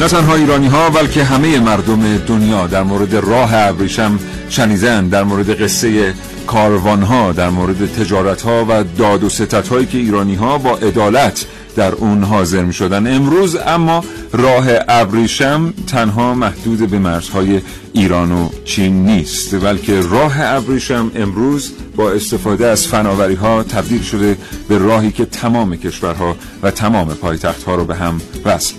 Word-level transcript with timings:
نه 0.00 0.08
تنها 0.08 0.34
ایرانی 0.34 0.66
ها 0.66 0.90
بلکه 0.90 1.24
همه 1.24 1.60
مردم 1.60 2.16
دنیا 2.16 2.66
در 2.66 2.82
مورد 2.82 3.14
راه 3.14 3.54
ابریشم 3.54 4.18
شنیدن 4.48 5.08
در 5.08 5.22
مورد 5.22 5.62
قصه 5.62 6.14
کاروان 6.46 7.02
ها 7.02 7.32
در 7.32 7.50
مورد 7.50 7.92
تجارت 7.92 8.42
ها 8.42 8.66
و 8.68 8.84
داد 8.98 9.24
و 9.24 9.28
ستت 9.28 9.68
هایی 9.68 9.86
که 9.86 9.98
ایرانی 9.98 10.34
ها 10.34 10.58
با 10.58 10.76
عدالت 10.76 11.46
در 11.76 11.92
اون 11.92 12.24
حاضر 12.24 12.64
می 12.64 12.72
شدن 12.72 13.14
امروز 13.14 13.56
اما 13.66 14.04
راه 14.32 14.66
ابریشم 14.88 15.72
تنها 15.86 16.34
محدود 16.34 16.90
به 16.90 16.98
مرزهای 16.98 17.60
ایران 17.92 18.32
و 18.32 18.48
چین 18.64 19.04
نیست 19.04 19.60
بلکه 19.60 20.00
راه 20.00 20.34
ابریشم 20.40 21.10
امروز 21.14 21.72
با 21.96 22.10
استفاده 22.10 22.66
از 22.66 22.86
فناوری 22.86 23.34
ها 23.34 23.62
تبدیل 23.62 24.02
شده 24.02 24.36
به 24.68 24.78
راهی 24.78 25.12
که 25.12 25.24
تمام 25.24 25.76
کشورها 25.76 26.36
و 26.62 26.70
تمام 26.70 27.14
پایتخت 27.14 27.62
ها 27.62 27.74
رو 27.74 27.84
به 27.84 27.94
هم 27.96 28.20
وصل 28.44 28.74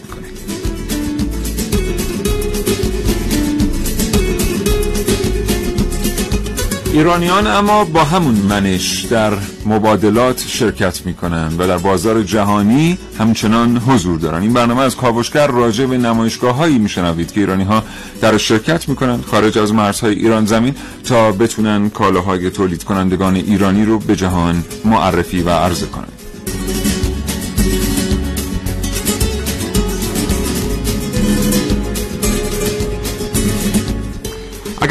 ایرانیان 7.01 7.47
اما 7.47 7.85
با 7.85 8.03
همون 8.03 8.35
منش 8.35 8.99
در 8.99 9.33
مبادلات 9.65 10.43
شرکت 10.47 11.05
می‌کنن 11.05 11.55
و 11.57 11.67
در 11.67 11.77
بازار 11.77 12.23
جهانی 12.23 12.97
همچنان 13.19 13.77
حضور 13.77 14.19
دارن 14.19 14.41
این 14.41 14.53
برنامه 14.53 14.81
از 14.81 14.95
کاوشگر 14.95 15.47
راجع 15.47 15.85
به 15.85 15.97
نمایشگاه 15.97 16.55
هایی 16.55 16.77
میشنوید 16.77 17.31
که 17.31 17.39
ایرانی 17.39 17.63
ها 17.63 17.83
در 18.21 18.37
شرکت 18.37 18.89
می‌کنن 18.89 19.21
خارج 19.21 19.57
از 19.57 19.73
مرزهای 19.73 20.13
ایران 20.13 20.45
زمین 20.45 20.75
تا 21.03 21.31
بتونن 21.31 21.89
کالاهای 21.89 22.49
تولید 22.49 22.83
کنندگان 22.83 23.35
ایرانی 23.35 23.85
رو 23.85 23.99
به 23.99 24.15
جهان 24.15 24.63
معرفی 24.85 25.41
و 25.41 25.49
عرضه 25.49 25.85
کنند. 25.85 26.20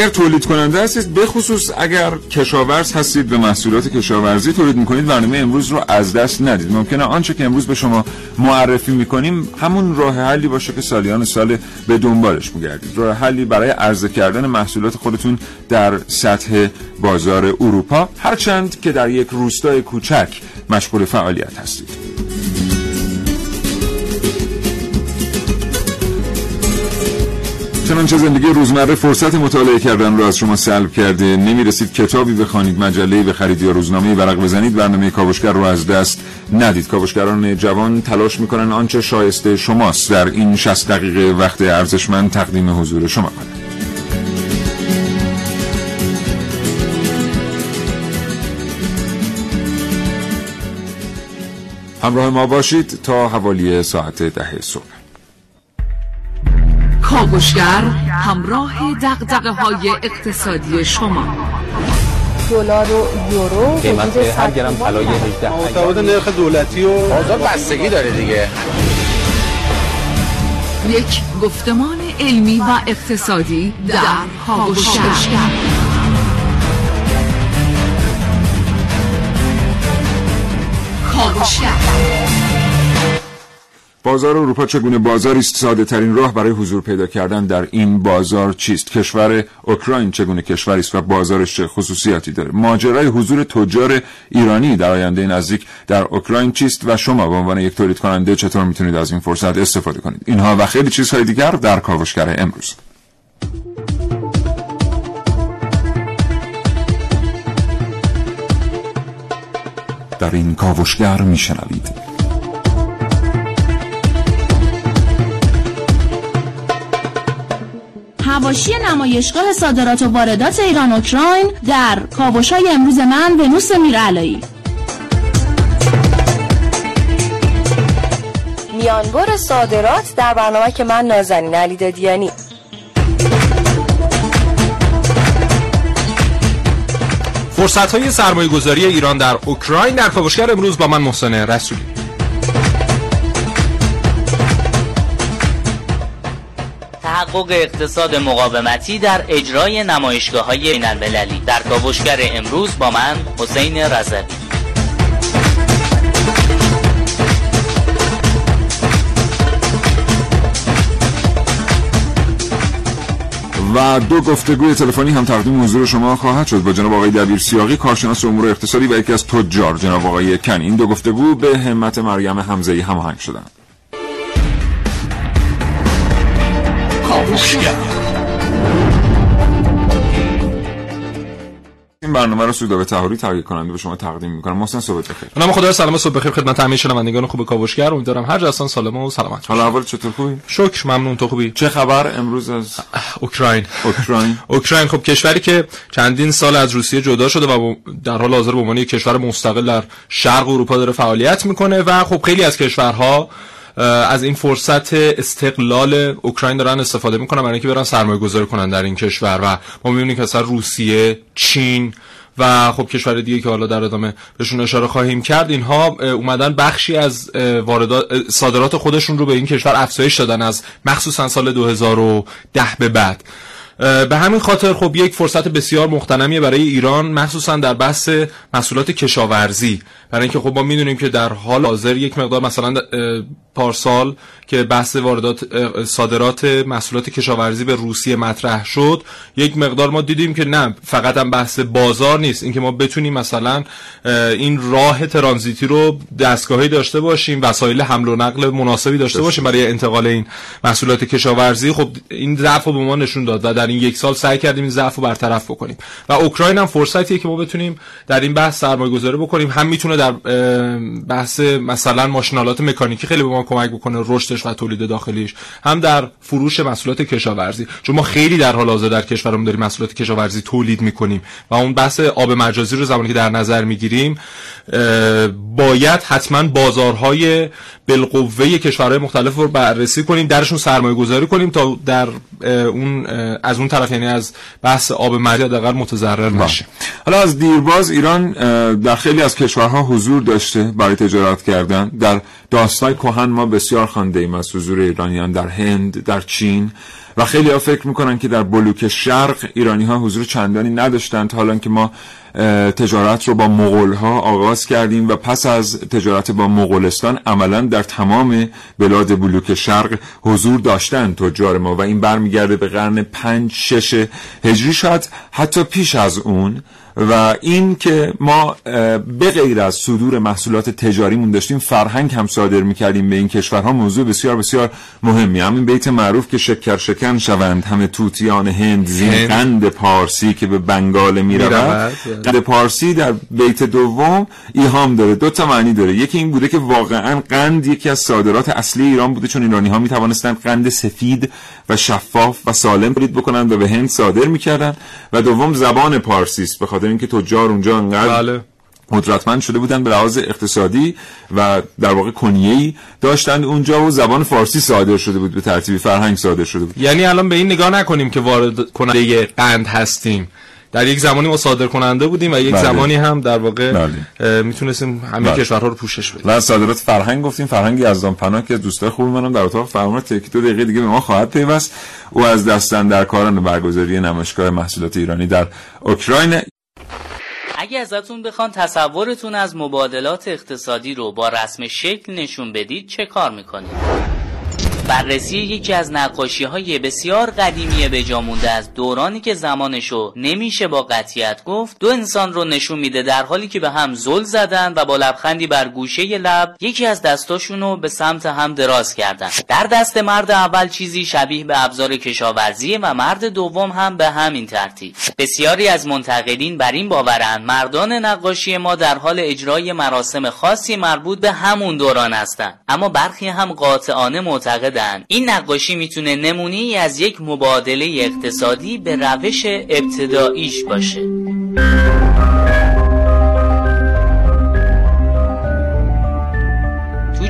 اگر 0.00 0.08
تولید 0.08 0.46
کننده 0.46 0.82
هستید 0.82 1.14
به 1.14 1.26
خصوص 1.26 1.70
اگر 1.78 2.10
کشاورز 2.30 2.92
هستید 2.92 3.26
به 3.26 3.38
محصولات 3.38 3.88
کشاورزی 3.88 4.52
تولید 4.52 4.76
می‌کنید 4.76 5.06
برنامه 5.06 5.38
امروز 5.38 5.68
رو 5.68 5.84
از 5.88 6.12
دست 6.12 6.42
ندید. 6.42 6.72
ممکنه 6.72 7.04
آنچه 7.04 7.34
که 7.34 7.44
امروز 7.44 7.66
به 7.66 7.74
شما 7.74 8.04
معرفی 8.38 8.92
می‌کنیم 8.92 9.48
همون 9.60 9.96
راه 9.96 10.14
حلی 10.14 10.48
باشه 10.48 10.72
که 10.72 10.80
سالیان 10.80 11.24
سال 11.24 11.58
به 11.86 11.98
دنبالش 11.98 12.54
میگردید. 12.54 12.90
راه 12.96 13.16
حلی 13.16 13.44
برای 13.44 13.70
عرضه 13.70 14.08
کردن 14.08 14.46
محصولات 14.46 14.96
خودتون 14.96 15.38
در 15.68 15.98
سطح 16.06 16.66
بازار 17.00 17.44
اروپا. 17.44 18.08
هرچند 18.18 18.80
که 18.80 18.92
در 18.92 19.10
یک 19.10 19.28
روستای 19.30 19.82
کوچک 19.82 20.28
مشغول 20.70 21.04
فعالیت 21.04 21.58
هستید. 21.58 21.88
چنانچه 27.90 28.18
زندگی 28.18 28.46
روزمره 28.46 28.94
فرصت 28.94 29.34
مطالعه 29.34 29.78
کردن 29.78 30.16
رو 30.16 30.24
از 30.24 30.36
شما 30.36 30.56
سلب 30.56 30.92
کرده. 30.92 31.36
نمی‌رسید 31.36 31.92
کتابی 31.92 32.34
بخوانید 32.34 32.78
مجله 32.78 33.22
بخرید 33.22 33.62
یا 33.62 33.70
روزنامه 33.70 34.14
ورق 34.14 34.34
بزنید. 34.40 34.74
برنامه 34.74 35.10
کاوشگر 35.10 35.52
رو 35.52 35.62
از 35.62 35.86
دست 35.86 36.20
ندید. 36.52 36.88
کاوشگران 36.88 37.56
جوان 37.56 38.02
تلاش 38.02 38.40
می‌کنن 38.40 38.72
آنچه 38.72 39.00
شایسته 39.00 39.56
شماست. 39.56 40.10
در 40.10 40.26
این 40.26 40.56
60 40.56 40.88
دقیقه 40.88 41.34
وقت 41.38 41.60
ارزشمند 41.62 42.30
تقدیم 42.30 42.80
حضور 42.80 43.06
شما 43.06 43.28
کنند. 43.28 43.56
همراه 52.02 52.30
ما 52.30 52.46
باشید 52.46 52.98
تا 53.02 53.28
حوالی 53.28 53.82
ساعت 53.82 54.22
ده 54.22 54.60
صبح. 54.60 54.99
کاوشگر 57.10 57.82
همراه 58.24 58.94
دقدقه 59.02 59.50
های 59.50 59.90
اقتصادی 60.02 60.84
شما. 60.84 61.24
دلار 62.50 62.86
و 62.86 63.32
یورو 63.32 63.76
قیمت 63.76 64.16
هر 64.16 64.50
گرم 64.50 64.74
طلای 64.74 65.06
18 65.06 65.50
متفاوت 65.50 65.96
نرخ 65.96 66.28
دولتی 66.28 66.84
و 66.84 67.08
بازار 67.08 67.38
بستگی 67.38 67.88
داره 67.88 68.10
دیگه. 68.10 68.48
یک 70.88 71.20
گفتمان 71.42 71.98
علمی 72.20 72.58
و 72.58 72.80
اقتصادی 72.86 73.74
در 73.88 73.96
کاوشگر. 74.46 75.02
کاوشگر. 81.12 82.19
بازار 84.02 84.36
اروپا 84.36 84.66
چگونه 84.66 84.98
بازاری 84.98 85.38
است؟ 85.38 85.56
ساده 85.56 85.84
ترین 85.84 86.14
راه 86.14 86.34
برای 86.34 86.50
حضور 86.50 86.82
پیدا 86.82 87.06
کردن 87.06 87.46
در 87.46 87.68
این 87.70 88.02
بازار 88.02 88.52
چیست؟ 88.52 88.90
کشور 88.90 89.44
اوکراین 89.62 90.10
چگونه 90.10 90.42
کشوری 90.42 90.80
است 90.80 90.94
و 90.94 91.02
بازارش 91.02 91.54
چه 91.54 91.66
خصوصیاتی 91.66 92.32
داره؟ 92.32 92.50
ماجرای 92.52 93.06
حضور 93.06 93.44
تجار 93.44 94.02
ایرانی 94.28 94.76
در 94.76 94.90
آینده 94.90 95.26
نزدیک 95.26 95.66
در 95.86 96.02
اوکراین 96.02 96.52
چیست 96.52 96.82
و 96.84 96.96
شما 96.96 97.28
به 97.28 97.34
عنوان 97.34 97.58
یک 97.58 97.74
تولید 97.74 97.98
کننده 97.98 98.36
چطور 98.36 98.64
می‌تونید 98.64 98.96
از 98.96 99.10
این 99.10 99.20
فرصت 99.20 99.58
استفاده 99.58 100.00
کنید؟ 100.00 100.22
اینها 100.26 100.56
و 100.56 100.66
خیلی 100.66 100.90
چیزهای 100.90 101.24
دیگر 101.24 101.50
در 101.50 101.80
کاوشگر 101.80 102.34
امروز. 102.38 102.74
در 110.18 110.30
این 110.30 110.54
کاوشگر 110.54 111.22
میشنوید. 111.22 112.09
هواشی 118.40 118.72
نمایشگاه 118.88 119.52
صادرات 119.52 120.02
و 120.02 120.08
واردات 120.08 120.60
ایران 120.60 120.92
اوکراین 120.92 121.52
در 121.68 121.98
کاوشای 122.16 122.68
امروز 122.68 122.98
من 122.98 123.40
ونوس 123.40 123.72
میرعلایی 123.72 124.40
میانبر 128.72 129.36
صادرات 129.36 130.14
در 130.16 130.34
برنامه 130.34 130.72
که 130.72 130.84
من 130.84 131.04
نازنین 131.04 131.54
علی 131.54 131.76
دادیانی. 131.76 132.30
فرصت 137.50 137.94
های 137.94 138.10
سرمایه 138.10 138.48
گذاری 138.48 138.84
ایران 138.84 139.18
در 139.18 139.38
اوکراین 139.46 139.94
در 139.94 140.08
کاوشگر 140.08 140.50
امروز 140.50 140.78
با 140.78 140.86
من 140.86 141.02
محسن 141.02 141.34
رسولی. 141.34 141.99
تحقق 147.32 147.50
اقتصاد 147.50 148.16
مقاومتی 148.16 148.98
در 148.98 149.24
اجرای 149.28 149.84
نمایشگاه 149.84 150.46
های 150.46 150.78
در 151.46 151.62
کاوشگر 151.62 152.18
امروز 152.20 152.78
با 152.78 152.90
من 152.90 153.16
حسین 153.38 153.76
رزوی 153.76 154.22
و 163.74 164.00
دو 164.00 164.20
گفتگوی 164.20 164.74
تلفنی 164.74 165.10
هم 165.10 165.24
تقدیم 165.24 165.62
حضور 165.62 165.86
شما 165.86 166.16
خواهد 166.16 166.46
شد 166.46 166.62
با 166.62 166.72
جناب 166.72 166.92
آقای 166.92 167.10
دبیر 167.10 167.38
سیاقی 167.38 167.76
کارشناس 167.76 168.24
امور 168.24 168.48
اقتصادی 168.48 168.86
و 168.86 168.98
یکی 168.98 169.12
از 169.12 169.26
تجار. 169.26 169.78
جناب 169.78 170.06
آقای 170.06 170.38
کن 170.38 170.60
این 170.60 170.76
دو 170.76 170.86
گفتگو 170.86 171.34
به 171.34 171.58
همت 171.58 171.98
مریم 171.98 172.38
حمزه 172.38 172.82
هماهنگ 172.82 173.18
شدند. 173.18 173.59
این 182.02 182.12
برنامه 182.12 182.46
رو 182.46 182.52
سودا 182.52 182.76
به 182.76 182.84
تهاری 182.84 183.16
تهیه 183.16 183.42
کننده 183.42 183.72
به 183.72 183.78
شما 183.78 183.96
تقدیم 183.96 184.30
می‌کنم. 184.30 184.56
محسن 184.56 184.80
صبح 184.80 184.98
بخیر. 184.98 185.28
نام 185.36 185.52
خدا 185.52 185.72
سلام 185.72 185.98
صبح 185.98 186.14
بخیر 186.14 186.32
خدمت 186.32 186.60
همه 186.60 186.76
شنوندگان 186.76 187.26
خوب 187.26 187.46
کاوشگر. 187.46 187.94
امیدوارم 187.94 188.24
هر 188.24 188.38
جا 188.38 188.52
سالم 188.52 188.96
و 188.96 189.10
سلامت 189.10 189.50
حالا 189.50 189.66
اول 189.66 189.82
چطور 189.82 190.12
خوبی؟ 190.12 190.36
شکر 190.46 190.86
ممنون. 190.86 191.16
تو 191.16 191.28
خوبی؟ 191.28 191.50
چه 191.50 191.68
خبر 191.68 192.18
امروز 192.18 192.50
از 192.50 192.80
اوکراین. 193.20 193.66
اوکراین؟ 193.84 194.38
اوکراین. 194.48 194.88
خب 194.88 195.02
کشوری 195.02 195.40
که 195.40 195.68
چندین 195.90 196.30
سال 196.30 196.56
از 196.56 196.72
روسیه 196.72 197.02
جدا 197.02 197.28
شده 197.28 197.46
و 197.46 197.74
در 198.04 198.18
حال 198.18 198.34
حاضر 198.34 198.52
به 198.52 198.58
عنوان 198.58 198.76
یک 198.76 198.88
کشور 198.88 199.18
مستقل 199.18 199.66
در 199.66 199.84
شرق 200.08 200.48
اروپا 200.48 200.76
داره 200.76 200.92
فعالیت 200.92 201.46
می‌کنه 201.46 201.82
و 201.82 202.04
خب 202.04 202.22
خیلی 202.22 202.44
از 202.44 202.56
کشورها 202.56 203.28
از 203.76 204.22
این 204.22 204.34
فرصت 204.34 204.94
استقلال 204.94 205.94
اوکراین 206.22 206.56
دارن 206.56 206.80
استفاده 206.80 207.18
می‌کنن 207.18 207.42
برای 207.42 207.52
اینکه 207.52 207.68
برن 207.68 207.84
سرمایه 207.84 208.18
گذاری 208.18 208.46
کنن 208.46 208.70
در 208.70 208.82
این 208.82 208.94
کشور 208.94 209.40
و 209.42 209.58
ما 209.84 209.90
می‌بینیم 209.90 210.16
که 210.16 210.22
اصلا 210.22 210.40
روسیه 210.40 211.18
چین 211.34 211.94
و 212.38 212.72
خب 212.72 212.86
کشور 212.86 213.20
دیگه 213.20 213.40
که 213.40 213.48
حالا 213.48 213.66
در 213.66 213.84
ادامه 213.84 214.14
بهشون 214.38 214.60
اشاره 214.60 214.86
خواهیم 214.86 215.22
کرد 215.22 215.50
اینها 215.50 215.86
اومدن 215.86 216.54
بخشی 216.54 216.96
از 216.96 217.30
واردات 217.64 218.30
صادرات 218.30 218.76
خودشون 218.76 219.18
رو 219.18 219.26
به 219.26 219.32
این 219.32 219.46
کشور 219.46 219.72
افزایش 219.76 220.14
دادن 220.20 220.42
از 220.42 220.62
مخصوصا 220.84 221.28
سال 221.28 221.52
2010 221.52 222.64
به 222.78 222.88
بعد. 222.88 223.24
به 224.08 224.16
همین 224.16 224.40
خاطر 224.40 224.72
خب 224.72 224.96
یک 224.96 225.14
فرصت 225.14 225.48
بسیار 225.48 225.88
مختنمیه 225.88 226.40
برای 226.40 226.62
ایران 226.62 227.06
مخصوصا 227.06 227.56
در 227.56 227.74
بحث 227.74 228.10
محصولات 228.54 228.90
کشاورزی. 228.90 229.82
برای 230.10 230.22
اینکه 230.22 230.38
خب 230.38 230.52
ما 230.54 230.62
می‌دونیم 230.62 230.96
که 230.96 231.08
در 231.08 231.32
حال 231.32 231.66
حاضر 231.66 231.96
یک 231.96 232.18
مقدار 232.18 232.42
مثلا 232.42 232.74
پارسال 233.54 234.16
که 234.46 234.62
بحث 234.62 234.96
واردات 234.96 235.44
صادرات 235.84 236.44
محصولات 236.44 237.10
کشاورزی 237.10 237.64
به 237.64 237.74
روسیه 237.74 238.16
مطرح 238.16 238.64
شد 238.64 239.02
یک 239.36 239.58
مقدار 239.58 239.90
ما 239.90 240.00
دیدیم 240.00 240.34
که 240.34 240.44
نه 240.44 240.74
فقط 240.84 241.16
هم 241.16 241.30
بحث 241.30 241.58
بازار 241.58 242.18
نیست. 242.18 242.42
اینکه 242.42 242.60
ما 242.60 242.72
بتونیم 242.72 243.12
مثلا 243.12 243.64
این 244.04 244.72
راه 244.72 245.06
ترانزیتی 245.06 245.66
رو 245.66 245.98
دستگاهی 246.18 246.68
داشته 246.68 247.00
باشیم 247.00 247.42
وسایل 247.42 247.82
حمل 247.82 248.08
و 248.08 248.16
نقل 248.16 248.50
مناسبی 248.50 248.98
داشته 248.98 249.22
باشیم 249.22 249.44
برای 249.44 249.66
انتقال 249.66 250.06
این 250.06 250.26
محصولات 250.64 251.04
کشاورزی. 251.04 251.72
خب 251.72 251.88
این 252.10 252.36
ضعف 252.36 252.64
رو 252.64 252.72
به 252.72 252.78
ما 252.78 252.96
نشون 252.96 253.24
داد 253.24 253.44
و 253.44 253.52
در 253.52 253.66
این 253.66 253.78
یک 253.78 253.96
سال 253.96 254.14
سعی 254.14 254.38
کردیم 254.38 254.64
این 254.64 254.70
ضعف 254.70 254.94
رو 254.94 255.02
برطرف 255.02 255.50
بکنیم. 255.50 255.76
و 256.08 256.12
اوکراین 256.12 256.58
هم 256.58 256.66
فرصتیه 256.66 257.18
که 257.18 257.28
ما 257.28 257.36
بتونیم 257.36 257.76
در 258.06 258.20
این 258.20 258.34
بحث 258.34 258.60
سرمایه 258.60 258.92
گذاری 258.92 259.16
بکنیم. 259.16 259.50
هم 259.50 259.66
می‌تونه 259.66 259.96
در 259.96 260.12
بحث 261.08 261.40
مثلا 261.40 262.06
ماشینالات 262.06 262.60
مکانیکی 262.60 263.06
خیلی 263.06 263.22
به 263.22 263.28
ما 263.28 263.39
کمک 263.42 263.70
بکنه 263.70 264.04
رشدش 264.08 264.46
و 264.46 264.54
تولید 264.54 264.88
داخلیش. 264.88 265.34
هم 265.64 265.80
در 265.80 266.08
فروش 266.20 266.60
محصولات 266.60 267.02
کشاورزی. 267.02 267.66
چون 267.82 267.96
ما 267.96 268.02
خیلی 268.02 268.36
در 268.36 268.56
حال 268.56 268.68
حاضر 268.68 268.88
در 268.88 269.02
کشورمون 269.02 269.44
داریم 269.44 269.60
محصولات 269.60 269.94
کشاورزی 269.94 270.42
تولید 270.42 270.80
می‌کنیم. 270.80 271.22
و 271.50 271.54
اون 271.54 271.74
بحث 271.74 272.00
آب 272.00 272.32
مجازی 272.32 272.76
رو 272.76 272.84
زمانی 272.84 273.08
که 273.08 273.14
در 273.14 273.30
نظر 273.30 273.64
می‌گیریم 273.64 274.18
باید 275.56 276.02
حتما 276.02 276.42
بازارهای 276.42 277.48
بالقوه 277.88 278.58
کشورهای 278.58 278.98
مختلف 278.98 279.34
رو 279.34 279.48
بررسی 279.48 280.02
کنیم 280.04 280.26
درشون 280.26 280.58
سرمایه 280.58 280.94
گذاری 280.94 281.26
کنیم 281.26 281.50
تا 281.50 281.78
در 281.86 282.08
اون 282.44 283.06
از 283.42 283.58
اون 283.58 283.68
طرف 283.68 283.90
یعنی 283.90 284.06
از 284.06 284.32
بحث 284.62 284.90
آب 284.90 285.14
مجازی 285.14 285.40
حداقل 285.44 285.72
متضرر 285.72 286.30
بله. 286.30 286.44
نشه. 286.44 286.66
حالا 287.06 287.20
از 287.20 287.38
دیرباز 287.38 287.90
ایران 287.90 288.32
در 288.80 288.96
خیلی 288.96 289.22
از 289.22 289.34
کشورها 289.34 289.82
حضور 289.82 290.22
داشته 290.22 290.72
برای 290.76 290.94
تجارت 290.94 291.42
کردن. 291.42 291.88
در 291.88 292.20
داستای 292.50 292.94
کهن 292.94 293.24
ما 293.24 293.46
بسیار 293.46 293.86
خانده 293.86 294.20
ایم 294.20 294.34
از 294.34 294.56
حضور 294.56 294.80
ایرانیان 294.80 295.32
در 295.32 295.48
هند 295.48 296.04
در 296.04 296.20
چین 296.20 296.70
و 297.16 297.24
خیلی 297.24 297.50
ها 297.50 297.58
فکر 297.58 297.88
می‌کنن 297.88 298.18
که 298.18 298.28
در 298.28 298.42
بلوک 298.42 298.88
شرق 298.88 299.50
ایرانی 299.54 299.84
ها 299.84 299.98
حضور 299.98 300.24
چندانی 300.24 300.70
نداشتند 300.70 301.32
حالا 301.32 301.58
که 301.58 301.70
ما 301.70 301.92
تجارت 302.76 303.28
رو 303.28 303.34
با 303.34 303.48
مغول 303.48 303.92
ها 303.92 304.20
آغاز 304.20 304.66
کردیم 304.66 305.08
و 305.08 305.16
پس 305.16 305.46
از 305.46 305.80
تجارت 305.80 306.30
با 306.30 306.48
مغولستان 306.48 307.18
عملا 307.26 307.60
در 307.60 307.82
تمام 307.82 308.48
بلاد 308.78 309.20
بلوک 309.20 309.54
شرق 309.54 309.98
حضور 310.22 310.60
داشتن 310.60 311.14
تجار 311.14 311.58
ما 311.58 311.76
و 311.76 311.82
این 311.82 312.00
برمیگرده 312.00 312.56
به 312.56 312.68
قرن 312.68 313.02
پنج 313.02 313.52
شش 313.52 314.06
هجری 314.44 314.72
شاید 314.72 315.08
حتی 315.30 315.62
پیش 315.62 315.94
از 315.94 316.18
اون. 316.18 316.62
و 317.00 317.36
این 317.40 317.74
که 317.74 318.12
ما 318.20 318.56
به 319.18 319.30
غیر 319.30 319.60
از 319.60 319.74
صدور 319.74 320.18
محصولات 320.18 320.70
تجاریمون 320.70 321.30
داشتیم 321.30 321.58
فرهنگ 321.58 322.14
هم 322.14 322.26
صادر 322.26 322.60
می‌کردیم 322.60 323.10
به 323.10 323.16
این 323.16 323.28
کشورها. 323.28 323.72
موضوع 323.72 324.04
بسیار 324.04 324.36
بسیار 324.36 324.70
مهمی. 325.02 325.40
همین 325.40 325.64
بیت 325.64 325.88
معروف 325.88 326.28
که 326.28 326.38
شکر 326.38 326.76
شکن 326.76 327.18
شوند. 327.18 327.64
همه 327.64 327.86
توتیان 327.86 328.48
هند 328.48 328.86
زین 328.86 329.28
قند 329.28 329.68
پارسی 329.68 330.34
که 330.34 330.46
به 330.46 330.58
بنگال 330.58 331.22
می‌رود. 331.22 331.52
قند 332.24 332.40
پارسی 332.40 332.94
در 332.94 333.14
بیت 333.30 333.62
دوم 333.62 334.26
ایهام 334.52 334.96
داره. 334.96 335.14
دو 335.14 335.30
تا 335.30 335.46
معنی 335.46 335.72
داره. 335.72 335.94
یکی 335.94 336.18
این 336.18 336.30
بوده 336.30 336.48
که 336.48 336.58
واقعا 336.58 337.20
قند 337.20 337.66
یکی 337.66 337.88
از 337.88 337.98
صادرات 337.98 338.48
اصلی 338.48 338.84
ایران 338.84 339.14
بوده 339.14 339.28
چون 339.28 339.42
ایرانی 339.42 339.68
ها 339.68 339.78
می 339.78 339.88
توانستند 339.88 340.40
قند 340.44 340.68
سفید 340.68 341.32
و 341.68 341.76
شفاف 341.76 342.38
و 342.46 342.52
سالم 342.52 342.92
تولید 342.92 343.12
بکنن 343.12 343.52
و 343.52 343.56
به 343.56 343.68
هند 343.68 343.88
صادر 343.88 344.26
می‌کردن. 344.26 344.76
و 345.12 345.22
دوم 345.22 345.54
زبان 345.54 345.98
پارسی 345.98 346.42
است 346.42 346.58
به 346.58 346.66
خاطر 346.66 346.89
اینکه 346.90 347.06
تجار 347.06 347.50
اونجا 347.50 347.78
انقدر 347.78 348.22
بله. 348.22 348.40
قدرتمند 348.92 349.40
شده 349.40 349.58
بودن 349.58 349.84
به 349.84 349.90
لحاظ 349.90 350.18
اقتصادی 350.18 350.94
و 351.36 351.62
در 351.80 351.94
واقع 351.94 352.10
کنیه‌ای 352.10 352.74
داشتن 353.00 353.44
اونجا 353.44 353.82
و 353.82 353.90
زبان 353.90 354.22
فارسی 354.22 354.60
صادر 354.60 354.96
شده 354.96 355.18
بود 355.18 355.34
به 355.34 355.40
ترتیبی 355.40 355.78
فرهنگ 355.78 356.16
صادر 356.16 356.44
شده 356.44 356.64
بود 356.64 356.78
یعنی 356.78 357.04
الان 357.04 357.28
به 357.28 357.34
این 357.34 357.46
نگاه 357.46 357.70
نکنیم 357.70 358.10
که 358.10 358.20
وارد 358.20 358.72
کننده 358.72 359.28
قند 359.36 359.66
هستیم 359.66 360.28
در 360.72 360.86
یک 360.86 361.00
زمانی 361.00 361.28
ما 361.28 361.36
صادر 361.36 361.66
کننده 361.66 362.06
بودیم 362.06 362.32
و 362.32 362.38
یک 362.38 362.52
بله. 362.52 362.62
زمانی 362.62 362.94
هم 362.94 363.20
در 363.20 363.38
واقع 363.38 363.72
بله. 363.72 364.42
می‌تونستیم 364.42 365.02
همه 365.12 365.30
بله. 365.30 365.40
کشورها 365.40 365.68
رو 365.68 365.74
پوشش 365.74 366.10
بدیم 366.10 366.22
و 366.24 366.30
از 366.30 366.44
صادرات 366.44 366.76
فرهنگ 366.76 367.22
گفتیم 367.22 367.46
فرهنگ 367.46 367.80
یزدان 367.80 368.14
پناه 368.14 368.46
که 368.46 368.58
دوستای 368.58 368.90
خوب 368.90 369.08
منم 369.08 369.32
در 369.32 369.40
اتاق 369.40 369.68
فرمانت 369.68 370.12
یک 370.12 370.30
دو 370.30 370.40
دقیقه 370.40 370.64
دیگه 370.64 370.80
به 370.80 370.86
ما 370.86 371.00
خواهد 371.00 371.30
پیوست 371.30 371.72
او 372.10 372.24
از 372.24 372.44
دستن 372.44 372.88
در 372.88 373.04
کاران 373.04 373.42
برگزاری 373.42 374.00
نمایشگاه 374.00 374.50
محصولات 374.50 374.96
ایرانی 374.96 375.26
در 375.26 375.46
اوکراین 375.80 376.40
اگه 377.70 377.78
ازتون 377.78 378.22
بخوان 378.22 378.50
تصورتون 378.50 379.34
از 379.34 379.56
مبادلات 379.56 380.28
اقتصادی 380.28 380.94
رو 380.94 381.12
با 381.12 381.28
رسم 381.28 381.66
شکل 381.68 382.12
نشون 382.14 382.52
بدید 382.52 382.88
چه 382.88 383.06
کار 383.06 383.30
می‌کنید؟ 383.30 384.19
بررسی 384.90 385.38
یکی 385.38 385.72
از 385.72 385.92
نقاشی 385.92 386.44
های 386.44 386.78
بسیار 386.78 387.30
قدیمی 387.30 387.88
به 387.88 388.02
جا 388.02 388.20
مونده 388.20 388.50
از 388.50 388.74
دورانی 388.74 389.20
که 389.20 389.34
زمانشو 389.34 390.12
نمیشه 390.16 390.68
با 390.68 390.82
قطیت 390.82 391.44
گفت 391.44 391.76
دو 391.80 391.88
انسان 391.88 392.32
رو 392.32 392.44
نشون 392.44 392.78
میده 392.78 393.02
در 393.02 393.22
حالی 393.22 393.48
که 393.48 393.60
به 393.60 393.70
هم 393.70 393.94
زل 393.94 394.22
زدن 394.22 394.72
و 394.76 394.84
با 394.84 394.96
لبخندی 394.96 395.46
بر 395.46 395.68
گوشه 395.68 396.18
لب 396.18 396.56
یکی 396.60 396.86
از 396.86 397.02
دستاشونو 397.02 397.76
به 397.76 397.88
سمت 397.88 398.26
هم 398.26 398.54
دراز 398.54 398.94
کردن. 398.94 399.30
در 399.48 399.66
دست 399.72 399.96
مرد 399.96 400.30
اول 400.30 400.68
چیزی 400.68 401.04
شبیه 401.04 401.44
به 401.44 401.64
ابزار 401.64 401.96
کشاورزی 401.96 402.76
و 402.76 402.94
مرد 402.94 403.24
دوم 403.24 403.70
هم 403.70 403.96
به 403.96 404.10
همین 404.10 404.46
ترتیب. 404.46 404.94
بسیاری 405.18 405.68
از 405.68 405.86
منتقدین 405.86 406.58
بر 406.58 406.72
این 406.72 406.88
باورند 406.88 407.44
مردان 407.44 407.92
نقاشی 407.92 408.56
ما 408.56 408.74
در 408.74 408.98
حال 408.98 409.20
اجرای 409.20 409.72
مراسم 409.72 410.30
خاصی 410.30 410.76
مربوط 410.76 411.20
به 411.20 411.32
همون 411.32 411.76
دوران 411.76 412.12
هستند. 412.12 412.60
اما 412.68 412.88
برخی 412.88 413.28
هم 413.28 413.52
قاطعانه 413.52 414.20
معتقدند 414.80 415.04
این 415.08 415.30
نقاشی 415.30 415.74
می‌تونه 415.74 416.16
نمونی 416.16 416.76
از 416.76 417.00
یک 417.00 417.20
مبادله 417.20 417.86
اقتصادی 418.00 418.78
به 418.78 418.96
روش 418.96 419.46
ابتداییش 419.46 420.64
باشه. 420.64 421.00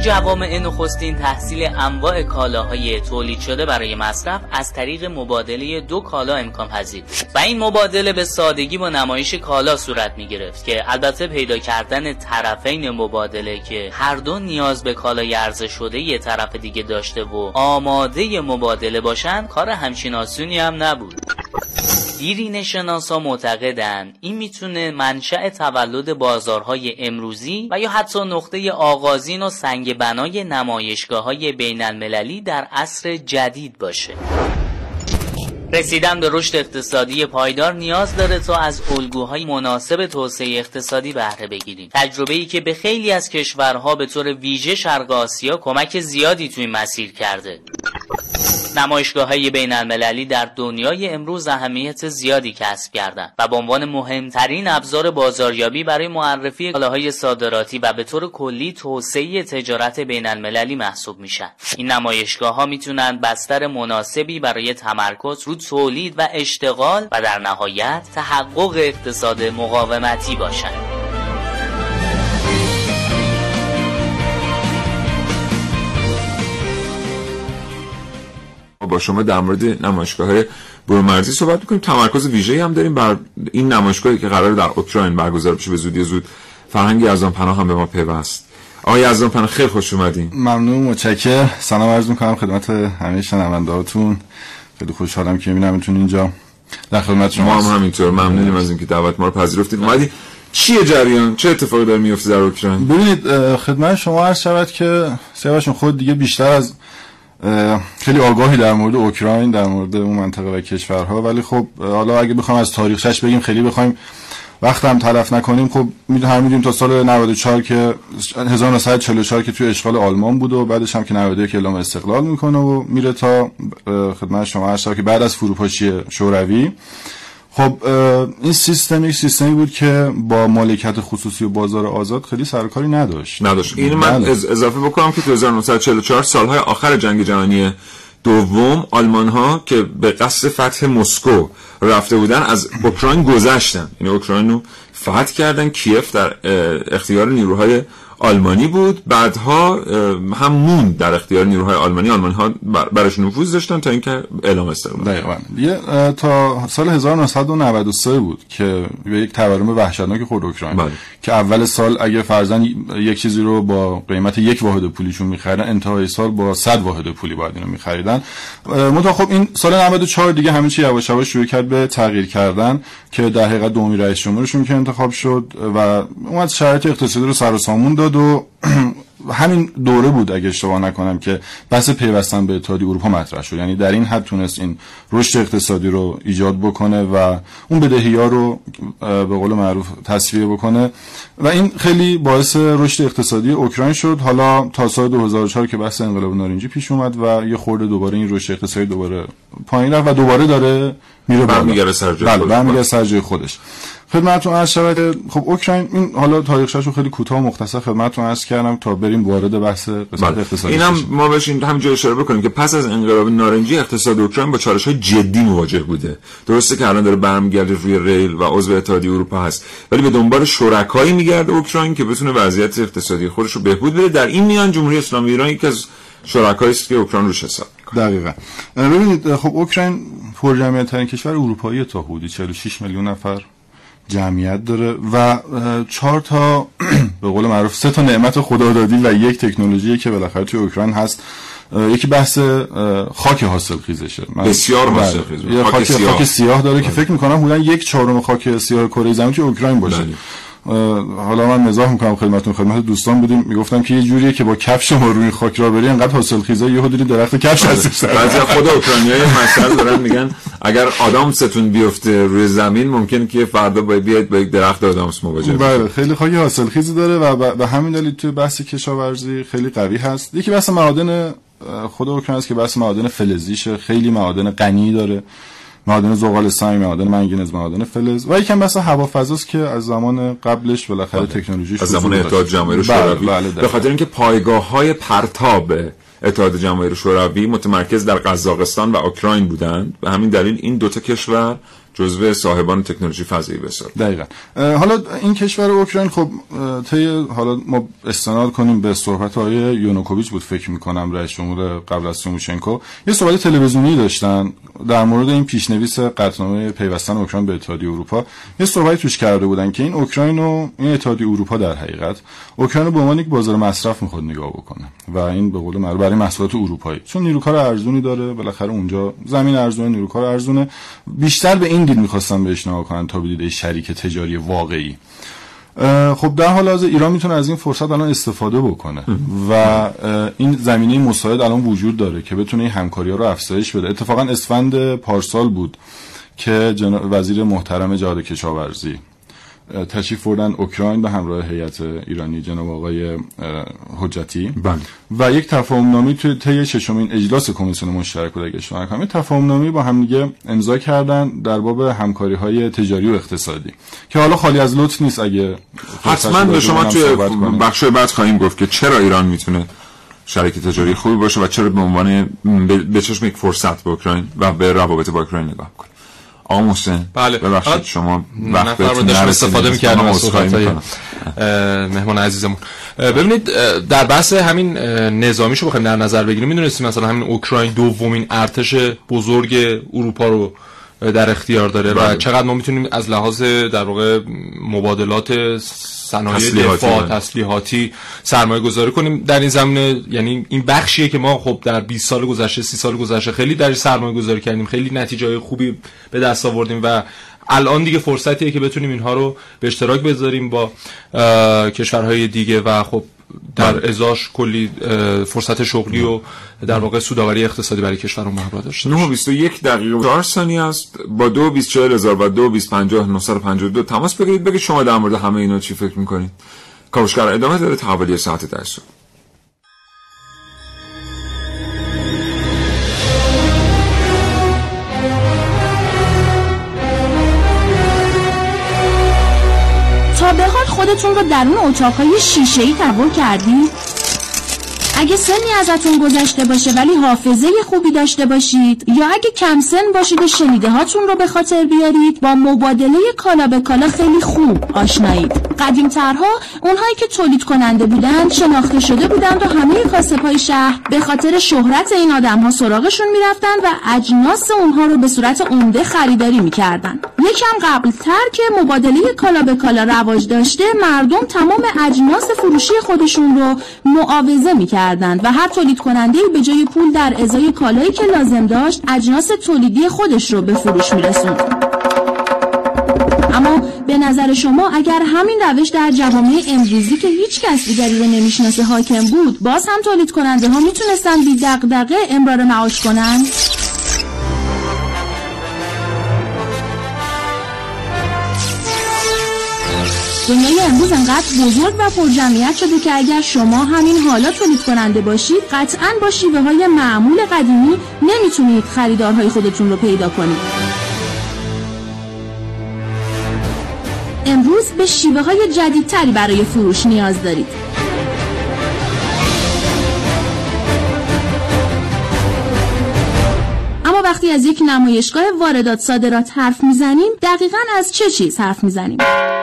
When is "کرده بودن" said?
309.18-309.70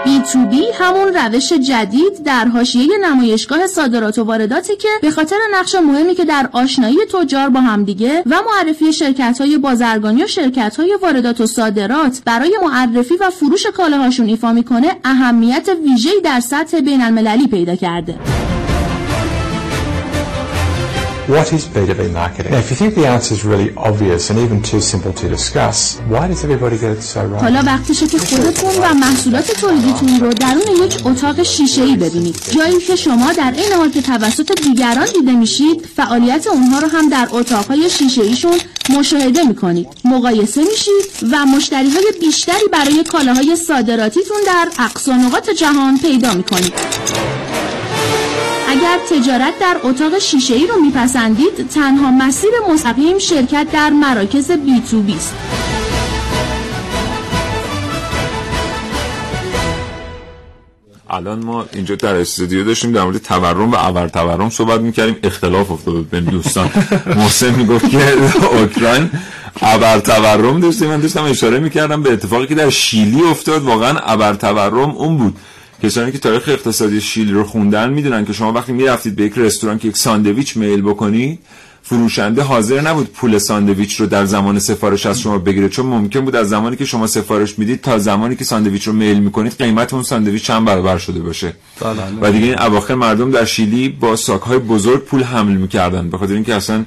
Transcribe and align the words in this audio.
تو 0.07 0.45
بی 0.45 0.63
همون 0.79 1.13
روش 1.13 1.53
جدید 1.53 2.23
در 2.25 2.45
حاشیه 2.45 2.97
نمایشگاه 2.97 3.67
صادرات 3.67 4.17
و 4.17 4.23
وارداتی 4.23 4.75
که 4.75 4.87
به 5.01 5.11
خاطر 5.11 5.35
نقش 5.53 5.75
مهمی 5.75 6.15
که 6.15 6.25
در 6.25 6.49
آشنایی 6.51 6.97
تجار 7.13 7.49
با 7.49 7.59
همدیگه 7.59 8.23
و 8.25 8.35
معرفی 8.47 8.93
شرکت 8.93 9.41
های 9.41 9.57
بازرگانی 9.57 10.23
و 10.23 10.27
شرکت 10.27 10.77
های 10.77 10.97
واردات 11.01 11.41
و 11.41 11.45
صادرات 11.45 12.21
برای 12.25 12.57
معرفی 12.63 13.15
و 13.15 13.29
فروش 13.29 13.67
کالاهاشون 13.67 14.27
ایفا 14.27 14.53
می‌کنه 14.53 14.87
اهمیت 15.03 15.69
ویژه‌ای 15.83 16.21
در 16.21 16.39
سطح 16.39 16.79
بین 16.79 17.01
المللی 17.01 17.47
پیدا 17.47 17.75
کرده. 17.75 18.15
What 21.35 21.51
is 21.51 21.65
B2B 21.65 22.01
marketing? 22.13 22.51
Now, 22.53 22.59
if 22.59 22.69
you 22.71 22.77
think 22.81 22.95
the 22.95 23.05
answer 23.05 23.33
is 23.37 23.43
really 23.43 23.69
obvious 23.75 24.29
and 24.29 24.39
even 24.39 24.61
too 24.61 24.79
simple 24.79 25.11
to 25.21 25.25
discuss, 25.27 25.77
why 26.13 26.23
does 26.29 26.41
everybody 26.45 26.77
get 26.77 26.91
it 26.97 27.03
so 27.03 27.25
wrong? 27.25 27.41
حالا 27.41 27.63
وقتشه 27.65 28.07
که 28.07 28.17
خودتون 28.17 28.75
و 28.83 28.93
محصولات 28.93 29.51
تولیدیتون 29.51 30.19
رو 30.19 30.33
درون 30.33 30.85
یک 30.85 31.05
اتاق 31.05 31.43
شیشه‌ای 31.43 31.95
ببینید. 31.95 32.35
جایی 32.55 32.79
که 32.79 32.95
شما 32.95 33.33
در 33.33 33.53
این 33.57 33.71
حال 33.73 33.89
که 33.91 34.01
توسط 34.01 34.61
دیگران 34.63 35.07
دیده 35.13 35.31
میشید، 35.31 35.87
فعالیت 35.95 36.47
اونها 36.47 36.79
رو 36.79 36.87
هم 36.87 37.09
در 37.09 37.27
اتاقهای 37.31 37.89
شیشه‌ایشون 37.89 38.57
مشاهده 38.89 39.43
می‌کنید. 39.43 39.87
مقایسه 40.05 40.61
میشید 40.63 41.31
و 41.31 41.45
مشتریهای 41.45 42.05
بیشتری 42.19 42.67
برای 42.71 43.03
کالاهای 43.03 43.55
صادراتیتون 43.55 44.37
در 44.45 44.67
اقصا 44.79 45.13
نقاط 45.13 45.49
جهان 45.49 45.97
پیدا 45.97 46.33
می‌کنید. 46.33 46.73
اگر 48.77 48.99
تجارت 49.09 49.59
در 49.59 49.77
اتاق 49.83 50.19
شیشه 50.19 50.53
ای 50.53 50.67
رو 50.67 50.75
میپسندید 50.81 51.67
تنها 51.73 52.11
مسیر 52.11 52.49
مستقیم 52.69 53.17
شرکت 53.19 53.67
در 53.73 53.89
مراکز 53.89 54.51
بی 54.51 54.81
تو 54.91 55.01
بیست 55.01 55.35
الان 61.09 61.45
ما 61.45 61.65
اینجا 61.73 61.95
در 61.95 62.15
استودیو 62.15 62.63
داشتیم 62.63 62.91
در 62.91 63.03
مورد 63.03 63.17
تورم 63.17 63.71
و 63.71 63.75
ابر 63.79 64.07
تورم 64.07 64.49
صحبت 64.49 64.81
می‌کردیم. 64.81 65.15
اختلاف 65.23 65.71
افتاد 65.71 66.09
بین 66.09 66.23
دوستان. 66.23 66.69
محسن 67.17 67.55
می‌گفت 67.55 67.89
که 67.89 68.13
اوکراین 68.51 69.09
ابر 69.61 69.99
تورم 69.99 70.59
داشته 70.59 70.87
من 70.87 70.99
داشتم 70.99 71.23
اشاره 71.23 71.59
می‌کردم 71.59 72.03
به 72.03 72.13
اتفاقی 72.13 72.47
که 72.47 72.55
در 72.55 72.69
شیلی 72.69 73.21
افتاد. 73.23 73.63
واقعا 73.63 73.99
ابر 73.99 74.33
تورم 74.33 74.89
اون 74.89 75.17
بود. 75.17 75.35
کسانی 75.83 76.11
که 76.11 76.17
تاریخ 76.17 76.43
اقتصادی 76.47 77.01
شیلی 77.01 77.31
رو 77.31 77.43
خوندن 77.43 77.89
می‌دونن 77.89 78.25
که 78.25 78.33
شما 78.33 78.53
وقتی 78.53 78.71
می‌رفتید 78.71 79.15
به 79.15 79.23
یک 79.23 79.33
رستوران 79.37 79.79
که 79.79 79.87
یک 79.87 79.97
ساندویچ 79.97 80.57
میل 80.57 80.81
بکنی 80.81 81.39
فروشنده 81.83 82.41
حاضر 82.41 82.81
نبود 82.81 83.13
پول 83.13 83.37
ساندویچ 83.37 83.95
رو 83.95 84.05
در 84.05 84.25
زمان 84.25 84.59
سفارش 84.59 85.05
از 85.05 85.21
شما 85.21 85.37
بگیره 85.37 85.69
چون 85.69 85.85
ممکن 85.85 86.25
بود 86.25 86.35
از 86.35 86.49
زمانی 86.49 86.75
که 86.75 86.85
شما 86.85 87.07
سفارش 87.07 87.59
می‌دید 87.59 87.81
تا 87.81 87.99
زمانی 87.99 88.35
که 88.35 88.43
ساندویچ 88.43 88.87
رو 88.87 88.93
میل 88.93 89.19
می‌کنید 89.19 89.57
قیمت 89.57 89.93
اون 89.93 90.03
ساندویچ 90.03 90.43
چند 90.43 90.65
برابر 90.65 90.97
شده 90.97 91.19
باشه 91.19 91.53
بله، 91.81 91.93
بله. 91.93 92.29
و 92.29 92.31
دیگه 92.31 92.45
این 92.45 92.59
اواخر 92.59 92.95
مردم 92.95 93.31
در 93.31 93.45
شیلی 93.45 93.89
با 93.89 94.15
ساکهای 94.15 94.57
بزرگ 94.57 95.03
پول 95.03 95.23
حمل 95.23 95.53
می‌کردن 95.53 96.09
به 96.09 96.17
خاطر 96.17 96.33
اینکه 96.33 96.55
اصلا 96.55 96.85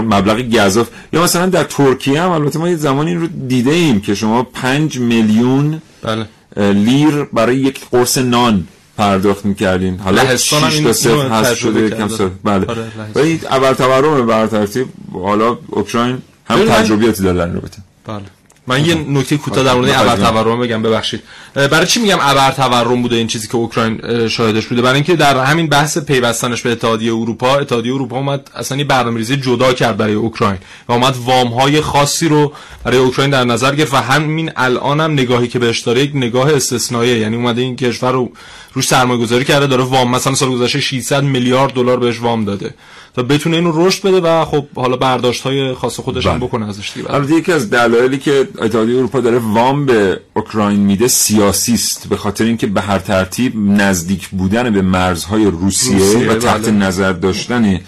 مبلغ 0.00 0.40
گزاف 0.40 0.88
یا 1.12 1.22
مثلا 1.22 1.46
در 1.46 1.64
ترکیه 1.64 2.22
هم 2.22 2.30
البته 2.30 2.58
ما 2.58 2.68
یه 2.68 2.76
زمانی 2.76 3.14
رو 3.14 3.26
دیده 3.26 3.70
ایم 3.70 4.00
که 4.00 4.14
شما 4.14 4.42
پنج 4.42 4.98
میلیون 4.98 5.82
بله. 6.02 6.26
لیر 6.56 7.24
برای 7.32 7.56
یک 7.56 7.80
قرص 7.90 8.18
نان 8.18 8.66
پرداخت 8.96 9.44
می‌کردین. 9.44 9.98
حالا 9.98 10.36
6 10.36 10.50
تا 10.50 10.92
صفر 10.92 11.28
هست 11.28 11.54
شده 11.54 11.80
یکم 11.80 12.08
صفر 12.08 12.30
بله. 12.44 12.66
آره، 12.66 12.86
ولی 13.14 13.40
اول 13.50 13.72
تورم 13.72 14.26
بر 14.26 14.46
ترتیب 14.46 14.86
حالا 15.12 15.58
اوکراین 15.66 16.18
هم 16.46 16.64
تجربیاتی 16.68 17.22
داره 17.22 17.38
در 17.38 17.46
رابطه. 17.46 17.78
بله. 18.06 18.22
من 18.66 18.84
یه 18.84 18.94
نکته 18.94 19.36
کوتاه 19.36 19.64
در 19.64 19.74
مورد 19.74 19.90
ابر 19.90 20.16
تورم 20.16 20.60
بگم 20.60 20.82
ببخشید. 20.82 21.22
برای 21.54 21.86
چی 21.86 22.00
میگم 22.00 22.18
ابر 22.20 22.50
تورم 22.50 23.02
بوده؟ 23.02 23.16
این 23.16 23.26
چیزی 23.26 23.48
که 23.48 23.56
اوکراین 23.56 24.28
شاهدش 24.28 24.66
بوده. 24.66 24.82
برای 24.82 24.94
اینکه 24.94 25.16
در 25.16 25.44
همین 25.44 25.66
بحث 25.66 25.98
پیوستنش 25.98 26.62
به 26.62 26.72
اتحادیه 26.72 27.14
اروپا 27.14 27.56
اتحادیه 27.56 27.94
اروپا 27.94 28.16
اومد 28.16 28.50
اصلا 28.54 28.78
یه 28.78 28.84
برنامه‌ریزی 28.84 29.36
جدا 29.36 29.72
کرد 29.72 29.96
برای 29.96 30.14
اوکراین 30.14 30.58
و 30.88 30.92
اومد 30.92 31.16
وام 31.16 31.48
های 31.48 31.80
خاصی 31.80 32.28
رو 32.28 32.52
برای 32.84 32.98
اوکراین 32.98 33.30
در 33.30 33.44
نظر 33.44 33.74
گرفت 33.74 33.94
و 33.94 33.96
همین 33.96 34.50
الان 34.56 35.00
هم 35.00 35.12
نگاهی 35.12 35.48
که 35.48 35.58
بهش 35.58 35.80
داره 35.80 36.00
یک 36.00 36.10
نگاه 36.14 36.54
استثنایی 36.54 37.18
یعنی 37.18 37.36
اومده 37.36 37.62
این 37.62 37.76
کشور 37.76 38.12
رو 38.12 38.30
روش 38.72 38.86
سرمایه 38.86 39.20
گذاری 39.20 39.44
کرده 39.44 39.66
داره 39.66 39.84
وام 39.84 40.10
مثلا 40.10 40.34
سال 40.34 40.50
گذشته 40.50 40.80
600 40.80 41.22
میلیارد 41.22 41.72
دلار 41.72 41.98
بهش 41.98 42.20
وام 42.20 42.44
داده. 42.44 42.74
تا 43.16 43.22
بتونه 43.22 43.56
اینو 43.56 43.86
رشد 43.86 44.02
بده 44.02 44.20
و 44.20 44.44
خب 44.44 44.66
حالا 44.74 44.96
برداشت 44.96 45.42
های 45.42 45.74
خاص 45.74 46.00
خودش 46.00 46.26
هم 46.26 46.38
بله. 46.38 46.46
بکنه 46.46 46.68
ازش 46.68 46.92
دیگه. 46.94 47.14
البته 47.14 47.34
یکی 47.34 47.52
از 47.52 47.70
دلایلی 47.70 48.18
که 48.18 48.48
اتحادیه 48.58 48.96
اروپا 48.96 49.20
داره 49.20 49.38
وام 49.38 49.86
به 49.86 50.20
اوکراین 50.34 50.80
میده 50.80 51.08
سیاسی 51.08 51.74
است 51.74 52.08
به 52.08 52.16
خاطر 52.16 52.44
اینکه 52.44 52.66
به 52.66 52.80
هر 52.80 52.98
ترتیب 52.98 53.52
نزدیک 53.56 54.28
بودن 54.28 54.70
به 54.70 54.82
مرزهای 54.82 55.44
روسیه, 55.44 55.98
روسیه، 55.98 56.30
و 56.30 56.34
تحت 56.34 56.62
بله. 56.62 56.70
نظر 56.70 57.12
داشتن 57.12 57.80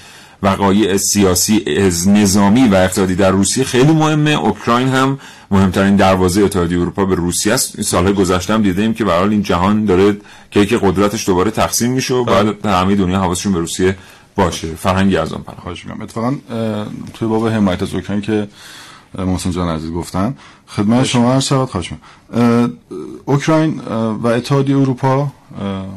وقایع 0.42 0.96
سیاسی 0.96 1.64
از 1.78 2.08
نظامی 2.08 2.68
و 2.68 2.74
اقتصادی 2.74 3.14
در 3.14 3.30
روسیه 3.30 3.64
خیلی 3.64 3.92
مهمه. 3.92 4.30
اوکراین 4.30 4.88
هم 4.88 5.18
مهمترین 5.50 5.96
دروازه 5.96 6.42
اتحادیه 6.42 6.80
اروپا 6.80 7.04
به 7.04 7.14
روسیه 7.14 7.54
است. 7.54 7.74
این 7.74 7.84
سالهای 7.84 8.14
گذشته 8.14 8.54
هم 8.54 8.62
دیدیم 8.62 8.94
که 8.94 9.04
به 9.04 9.22
این 9.22 9.42
جهان 9.42 9.84
داره 9.84 10.16
کیک 10.50 10.74
قدرتش 10.74 11.26
دوباره 11.26 11.50
تقسیم 11.50 11.92
میشه 11.92 12.14
و 12.14 12.24
بعد 12.24 12.66
همه 12.66 12.94
دنیا 12.94 13.18
حواسشون 13.18 13.52
به 13.52 13.58
روسیه 13.58 13.96
باشه. 14.44 14.74
فرهنگی 14.74 15.16
از 15.16 15.32
آن 15.32 15.42
پناه. 15.42 15.60
خواهش 15.60 15.84
می‌کنم. 15.84 16.02
اتفاقا 16.02 16.34
توی 17.14 17.28
باب 17.28 17.48
حمایت 17.48 17.82
از 17.82 17.94
اوکراین 17.94 18.20
که 18.22 18.48
محسن 19.18 19.50
جان 19.50 19.68
عزیز 19.68 19.90
گفتن 19.92 20.34
خدمت 20.66 21.04
شما 21.04 21.32
هر 21.34 21.40
شود. 21.40 21.68
خواهش 21.68 21.90
اوکراین 23.24 23.80
و 24.22 24.26
اتحادیه 24.26 24.76
اروپا 24.76 25.28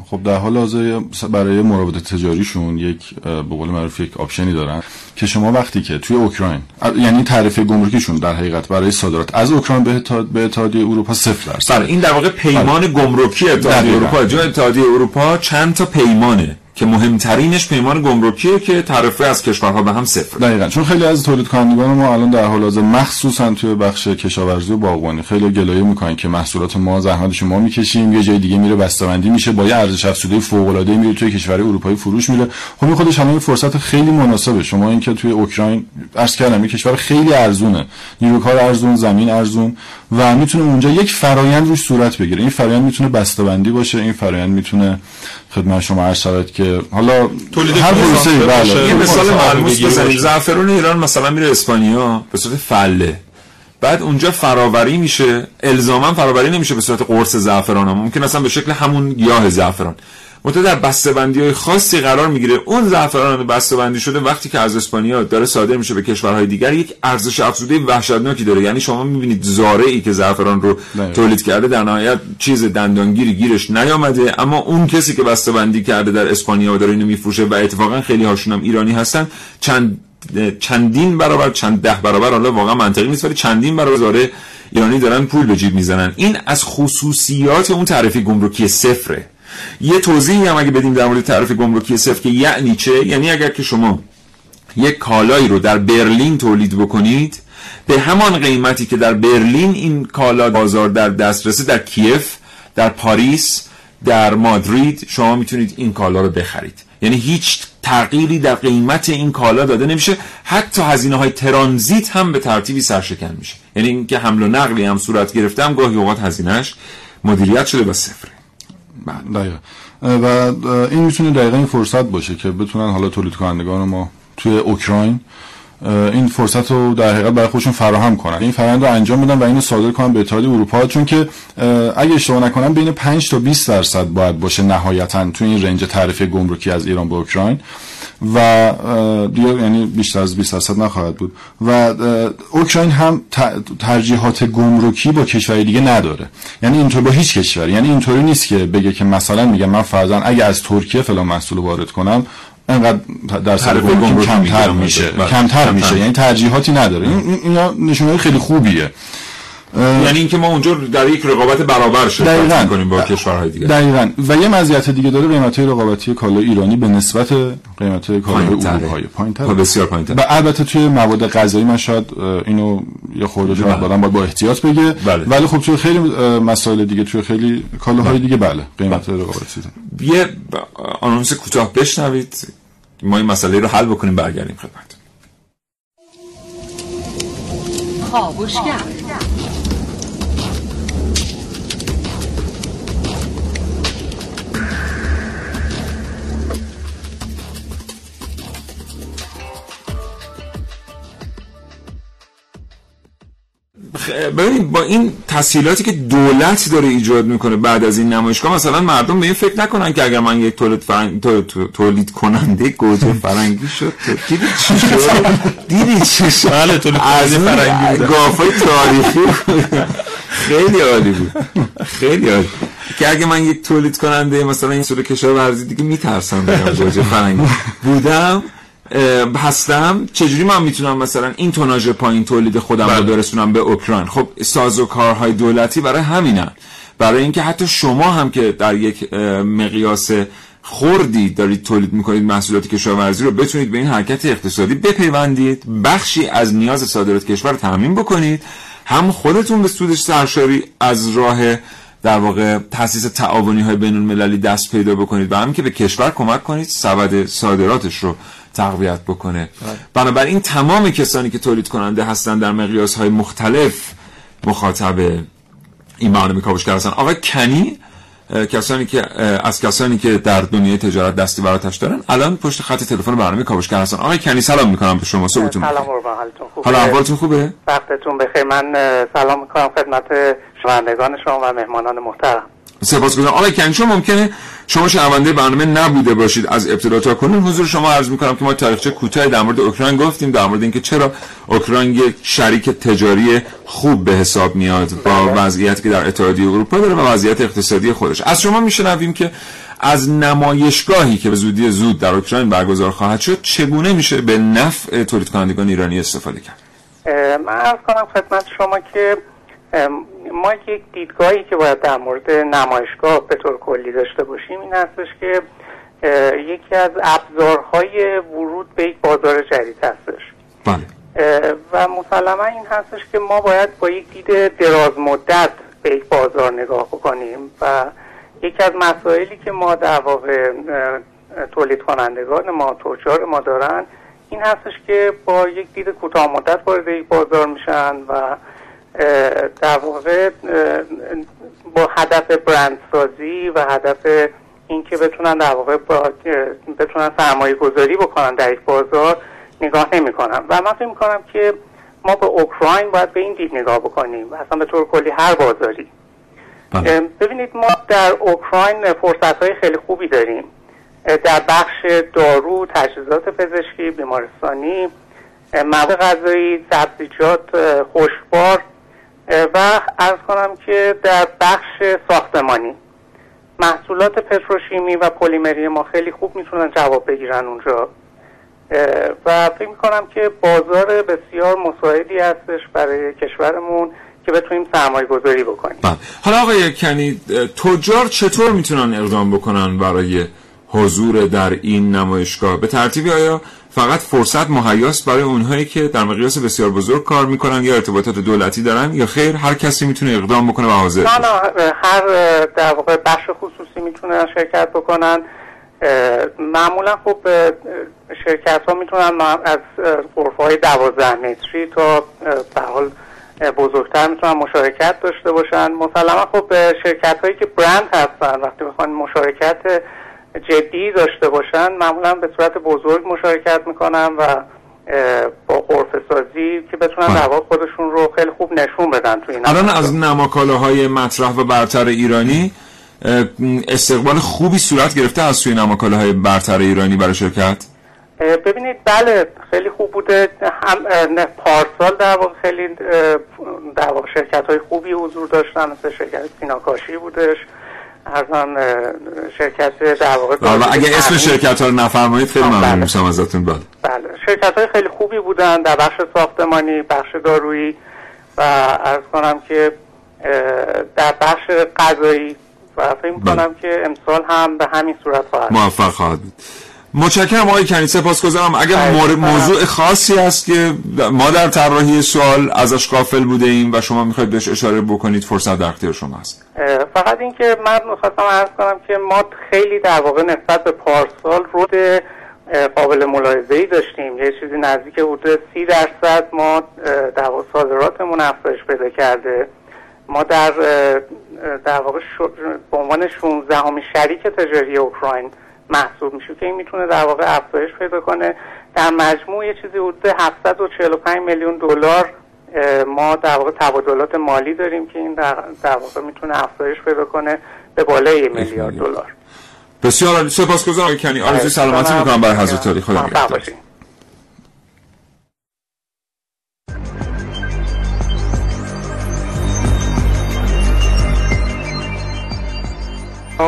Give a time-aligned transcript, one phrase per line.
[0.06, 1.00] خب در حال حاضر
[1.30, 4.82] برای مراودات تجاریشون یک به قول معروف یک آپشنی دارن
[5.16, 6.60] که شما وقتی که توی اوکراین
[6.96, 11.52] یعنی تعرفه گمرکیشون در حقیقت برای صادرات از اوکراین به اتحاد- به اتحادیه اروپا صفر
[11.52, 13.96] درصد بله این در واقع پیمان گمرکی اتحادیه.
[13.96, 14.24] اروپا.
[14.24, 19.92] جا اتحادیه اروپا چند تا پیمانه؟ که مهمترینش پیمان گمرکیه که تعرفه از کشورها به
[19.92, 20.68] هم صفر دقیقا.
[20.68, 24.76] چون خیلی از تولید کنندگان ما الان در حال حاضر مخصوصا توی بخش کشاورزی و
[24.76, 29.30] باغبانی خیلی گلایه می‌کنن که محصولات ما زحمتش ما می‌کشیم یه جای دیگه میره بسته‌بندی
[29.30, 32.48] میشه با یه ارزش افزوده فوق العاده میره توی کشور اروپایی فروش میره
[32.80, 34.62] خب خودش همه فرصت خیلی مناسبه.
[34.62, 37.86] شما اینکه توی اوکراین عرض کردم یه کشور خیلی ارزونه.
[38.20, 39.76] نیروی کار ارزون زمین ارزون
[40.12, 42.40] و می‌تونه اونجا یک فرایند روش صورت بگیره.
[42.40, 44.98] این فرایند می‌تونه بسته‌بندی باشه این فرایند می‌تونه
[45.50, 46.18] خدمت شما عرض
[46.90, 48.30] حالا تولید هر باشه.
[48.30, 48.88] بله.
[48.88, 50.18] یه مثال ملموس باشه.
[50.18, 52.24] زعفران ایران مثلا میره اسپانیا.
[52.32, 53.20] به صورت فله.
[53.80, 55.46] بعد اونجا فراوری میشه.
[55.62, 57.98] الزاما فراوری نمیشه به صورت قرص زعفران هم.
[57.98, 59.94] ممکن اصلا به شکل همون گیاه زعفران.
[60.44, 62.60] منتها در بسته‌بندی های خاصی قرار می‌گیره.
[62.66, 66.94] اون زعفران بسته‌بندی شده وقتی که از اسپانیا داره صادر میشه به کشورهای دیگر یک
[67.02, 68.62] ارزش افزوده وحشتناکی داره.
[68.62, 70.78] یعنی شما می‌بینید زاره ای که زعفران رو.
[71.14, 74.40] تولید کرده در نهایت چیز دندانگیری گیرش نیامده.
[74.40, 78.24] اما اون کسی که بسته‌بندی کرده در اسپانیا و داره اینو میفروشه و اتفاقا خیلی
[78.24, 79.26] هاشون هم ایرانی هستن.
[79.60, 80.00] چند
[80.60, 84.30] چندین برابر چند ده برابر حالا واقعا منطقی نیست ولی چندین برابر زاره
[84.72, 86.12] ایرانی دارن پول به جیب می‌زنن.
[86.16, 89.26] این از خصوصیات اون تعرفه گمرکی صفره.
[89.80, 93.48] یه توضیحی هم اگه بدیم در مورد تعرفه گمرکی صفر که یعنی چه؟ یعنی اگر
[93.48, 93.98] که شما
[94.76, 97.40] یک کالایی رو در برلین تولید بکنید
[97.86, 102.36] به همان قیمتی که در برلین این کالا بازار در دسترسه در کیف
[102.74, 103.62] در پاریس
[104.04, 106.78] در مادرید شما می‌تونید این کالا رو بخرید.
[107.02, 110.16] یعنی هیچ تغییری در قیمت این کالا داده نمیشه.
[110.44, 113.54] حتی هزینه های ترانزیت هم به ترتیبی سرشکن میشه.
[113.76, 116.74] یعنی اینکه حمل و نقلی هم صورت گرفته هم گاهی اوقات هزینهش
[117.24, 118.30] مدیریت شده و صفره.
[119.34, 119.56] دقیقا.
[120.02, 120.26] و
[120.90, 125.20] این می‌تونه دقیقا این فرصت باشه که بتونن حالا تولید کنندگان ما توی اوکراین
[125.86, 128.38] این فرصت رو در حقیقت برای خودشون فراهم کنن.
[128.40, 130.86] این فرآیند رو انجام بدن و اینو صادر کنن به اتحادیه اروپا.
[130.86, 131.28] چون که
[131.96, 136.26] اگه اشتباه نکنم بین 5 تا 20 درصد باید باشه نهایتا تو این رنج تعرفه
[136.26, 137.60] گمرکی از ایران به اوکراین.
[138.34, 138.72] و
[139.34, 141.32] دیگه یعنی بیشتر از 20 درصد نخواهد بود.
[141.60, 141.94] و
[142.50, 143.20] اوکراین هم
[143.78, 146.26] ترجیحات گمرکی با کشور دیگه نداره.
[146.62, 147.72] یعنی اینطور با هیچ کشوری.
[147.72, 151.58] یعنی اینطوری نیست که بگه که مثلا میگم من فرضاً اگه از ترکیه فلان محصول
[151.58, 152.26] وارد کنم
[152.68, 152.98] انقدر
[153.44, 155.10] در گمرکی کمتر میشه.
[155.30, 155.98] کمتر میشه.
[155.98, 157.08] یعنی ترجیحاتی نداره.
[157.08, 158.90] این اینا نشونه خیلی خوبیه.
[159.76, 163.66] یعنی اینکه ما اونجا در یک رقابت برابر شرکت می‌کنیم با کشورهای دیگه.
[163.66, 164.10] دقیقاً.
[164.28, 167.32] و یه مزیت دیگه داره قیمت‌های رقابتی کالا ایرانی به نسبت
[167.76, 169.04] قیمت‌های کالا اروپایی.
[169.04, 172.06] پایین‌تر بسیار پایین‌تر و البته توی مواد غذایی من شاید
[172.46, 172.80] اینو
[173.16, 174.92] یه خورده شاید بعداً باید با احتیاط بگه.
[174.92, 175.24] بله.
[175.24, 175.98] ولی خب توی خیلی
[176.38, 179.22] مسائل دیگه توی خیلی کالاهای دیگه بله قیمت بله.
[179.22, 179.60] رقابتی
[180.00, 180.28] یه
[181.00, 182.36] آنونس کوتاه بشنوید.
[183.02, 184.96] ما این مسئله رو حل بکنیم برگردیم خدمت
[188.10, 188.80] خوابشگر
[204.38, 209.20] ببینید با این تسهیلاتی که دولت داره ایجاد می‌کنه بعد از این نمایشگاه مثلا مردم
[209.20, 211.20] به این فکر نکنن که اگر من یک تولید فرنگ
[211.72, 213.92] تولید کننده گوجه فرنگی شد
[214.28, 215.26] دیدی چی شد؟
[215.68, 219.32] دیدی چی شد؟ بله تولید کننده فرنگی گافای تاریخی
[220.28, 221.32] خیلی عالی بود.
[221.84, 222.48] خیلی عالی.
[222.98, 227.42] که اگه من یک تولید کننده مثلا این سور کشاورزی دیگه میترسم بگم گوجه فرنگی.
[227.82, 228.42] بودم؟
[229.36, 230.08] هستم.
[230.12, 232.96] چجوری من می‌تونم مثلا این توناژ پایین تولید خودم بله.
[232.96, 236.50] رو برسونم به اوکراین؟ خب سازوکارهای دولتی برای همینن.
[236.98, 239.12] برای اینکه حتی شما هم که در یک
[239.44, 240.10] مقیاس
[240.62, 245.82] خوردی دارید تولید می‌کنید محصولات کشاورزی رو بتونید به این حرکت اقتصادی بپیوندید.
[245.84, 248.42] بخشی از نیاز صادرات کشور تامین بکنید.
[248.84, 251.56] هم خودتون به سودش سرشاری از راه
[252.02, 256.10] در واقع تاسیس تعاونی های بین المللی دست پیدا بکنید و هم که به کشور
[256.10, 258.16] کمک کنید سبد صادراتش رو
[258.54, 259.48] تقویت بکنه.
[259.94, 263.92] بنابراین تمام کسانی که تولید کننده هستن در مقیاس های مختلف
[264.46, 264.98] مخاطب
[265.98, 266.90] این برنامه کاوشگر هستن.
[266.90, 267.78] آقای کنی
[268.50, 269.02] کسانی که
[269.46, 273.80] از کسانی که در دنیای تجارت دستی براتش دارن الان پشت خط تلفن برنامه کاوشگر
[273.80, 273.96] هستن.
[273.96, 275.28] آقای کنی سلام می‌کنم به شما.
[275.28, 278.44] صبحتون سلام حالتون خوبه؟ حالا احوالتون خوبه؟ وقتتون بخیر.
[278.44, 278.74] من
[279.14, 280.04] سلام می‌کنم خدمت
[280.62, 282.42] شنوندگان شما و مهمانان محترم.
[282.84, 284.30] سپاسگزارم آقای کنی شما ممکنه
[284.66, 287.42] شما شنونده برنامه نبوده باشید از ابتدا تا کنون.
[287.42, 290.80] حضور شما عرض می‌کنم که ما تاریخچه کوتاهی در مورد اوکراین گفتیم در مورد اینکه
[290.80, 291.12] چرا
[291.46, 296.94] اوکراین یک شریک تجاری خوب به حساب میاد با وضعیتی که در اتحادیه اروپا داره
[296.94, 298.20] و وضعیت اقتصادی خودش.
[298.20, 299.30] از شما میشنویم که
[299.80, 305.04] از نمایشگاهی که به زودی زود در اوکراین برگزار خواهد شد چگونه میشه به نفع
[305.04, 306.56] تولید کنندگان ایرانی استفاده کرد؟
[307.46, 309.16] من عرض کنم خدمت شما که
[310.32, 315.08] ما یک دیدگاهی که باید در مورد نمایشگاه به طور کلی داشته باشیم این هستش
[315.20, 315.42] که
[316.38, 320.22] یکی از ابزارهای ورود به یک بازار جدید هستش.
[320.64, 320.86] بله.
[321.72, 325.50] و مسلما این هستش که ما باید با یک دید دراز مدت
[325.82, 327.84] به یک بازار نگاه بکنیم و
[328.42, 330.52] یکی از مسائلی که ما در واقع
[331.52, 333.84] تولید کنندگان ما تجار ما دارن
[334.30, 338.36] این هستش که با یک دید کوتاه مدت وارد یک بازار میشن و
[339.60, 340.30] در واقع
[341.74, 344.28] با هدف برندسازی و هدف
[344.66, 346.12] اینکه بتونن در واقع با
[346.78, 349.16] بتونن سرمایه گذاری بکنن در یک بازار
[349.60, 351.54] نگاه نمی کنن و من فکر می‌کنم که
[352.04, 355.34] ما به اوکراین باید به این دید نگاه بکنیم و اصلا به طور کلی هر
[355.34, 355.88] بازاری.
[357.20, 360.44] ببینید ما در اوکراین فرصت های خیلی خوبی داریم.
[361.04, 364.88] در بخش دارو تجهیزات پزشکی بیمارستانی
[365.54, 367.50] مواد غذایی سبزیجات
[367.92, 368.62] خوشبار
[369.54, 372.74] و ارز کنم که در بخش ساختمانی
[373.58, 377.88] محصولات پتروشیمی و پلیمری ما خیلی خوب می‌تونن جواب بگیرن اونجا.
[379.26, 383.90] و فکر می‌کنم که بازار بسیار مساعدی هستش برای کشورمون
[384.26, 385.78] که بتونیم سرمایه گذاری بکنیم.
[385.82, 385.96] بله.
[386.24, 387.20] حالا آقای کنی
[387.64, 390.24] تجار چطور می‌تونن اقدام بکنن برای
[390.68, 393.40] حضور در این نمایشگاه؟ به ترتیبی آیا
[393.74, 398.62] فقط فرصت مهیاست برای اونهایی که در مقیاس بسیار بزرگ کار می‌کنن یا ارتباطات دولتی
[398.62, 402.00] دارن یا خیر هر کسی می‌تونه اقدام بکنه و حاضر نه نه هر
[402.46, 405.18] در واقع بخش خصوصی می‌تونن شرکت بکنن.
[406.38, 407.18] معمولا خب
[408.24, 409.58] شرکت ها می‌تونن از
[410.16, 412.04] غرفه های دوازده متری تا
[412.54, 412.90] به حال
[413.56, 415.72] بزرگتر می‌تونن مشارکت داشته باشن.
[415.72, 419.82] مسلما خب شرکت هایی که برند هستن وقتی بخوان مشارکت
[420.48, 424.36] جدی داشته باشن معمولا به صورت بزرگ مشارکت می‌کنن و
[425.46, 429.68] با قرفه سازی که بتونن در خودشون رو خیلی خوب نشون بدن تو این الان
[429.68, 432.52] از نماکالاهای مطرح و برتر ایرانی
[433.68, 437.64] استقبال خوبی صورت گرفته از توی نماکالاهای برتر ایرانی برای شرکت؟
[438.20, 440.28] ببینید بله خیلی خوب بوده.
[440.42, 442.68] هم پارسال در واقع خیلی
[443.76, 447.36] در واقع شرکت های خوبی حضور داشتن مثل شرکت سیناکاشی بودش.
[448.06, 448.56] ارزان
[449.38, 453.44] شرکت در واقع بله اگه اسم شرکت ها رو نفرمایید خیلی ممنون میشم ازتون.
[453.44, 453.56] بله.
[453.82, 454.08] بله.
[454.26, 457.74] شرکت های خیلی خوبی بودن در بخش ساختمانی بخش دارویی
[458.38, 458.42] و
[458.84, 459.72] ارز کنم که
[460.96, 462.36] در بخش غذایی
[462.76, 466.32] و فکر کنم که امسال هم به همین صورت خواهد موفق خواهد بود.
[466.94, 467.86] متشکرم آقای کنی.
[467.86, 468.54] سپاسگزارم.
[468.54, 470.74] اگر مورد موضوع خاصی هست که
[471.12, 475.58] ما در طراحی سوال ازش قافل بوده ایم و شما می‌خواید بهش اشاره بکنید فرصت
[475.58, 476.46] در اختیار شما هست
[476.94, 481.70] فقط اینکه من می‌خواستم عرض کنم که ما خیلی در واقع نسبت به پارسال رود
[482.76, 484.18] قابل ملاحظه ای داشتیم.
[484.18, 486.62] یه چیزی نزدیک حدود سی درصد ما
[487.16, 489.48] در واقع صادراتمون افزایش پیدا کرده.
[490.08, 490.50] ما در
[491.64, 491.98] در واقع
[492.70, 495.30] به عنوان 16 همین شریک تجاری اوکراین
[495.72, 498.34] محسوب میشه که این می‌تونه در واقع افزایش پیدا کنه.
[498.74, 502.10] در مجموع یه چیزی حدود 745 میلیون دلار
[502.86, 507.38] ما در واقع تبادلات مالی داریم که این در, در واقع می‌تونه افزایش پیدا کنه
[507.74, 509.06] به بالای میلیارد دلار.
[509.82, 510.30] بسیار عالی.
[510.30, 511.20] سپاسگزارم کنی.
[511.20, 513.42] آرزوی سلامتی می‌کنم برای حضرت علی خدا نگهدار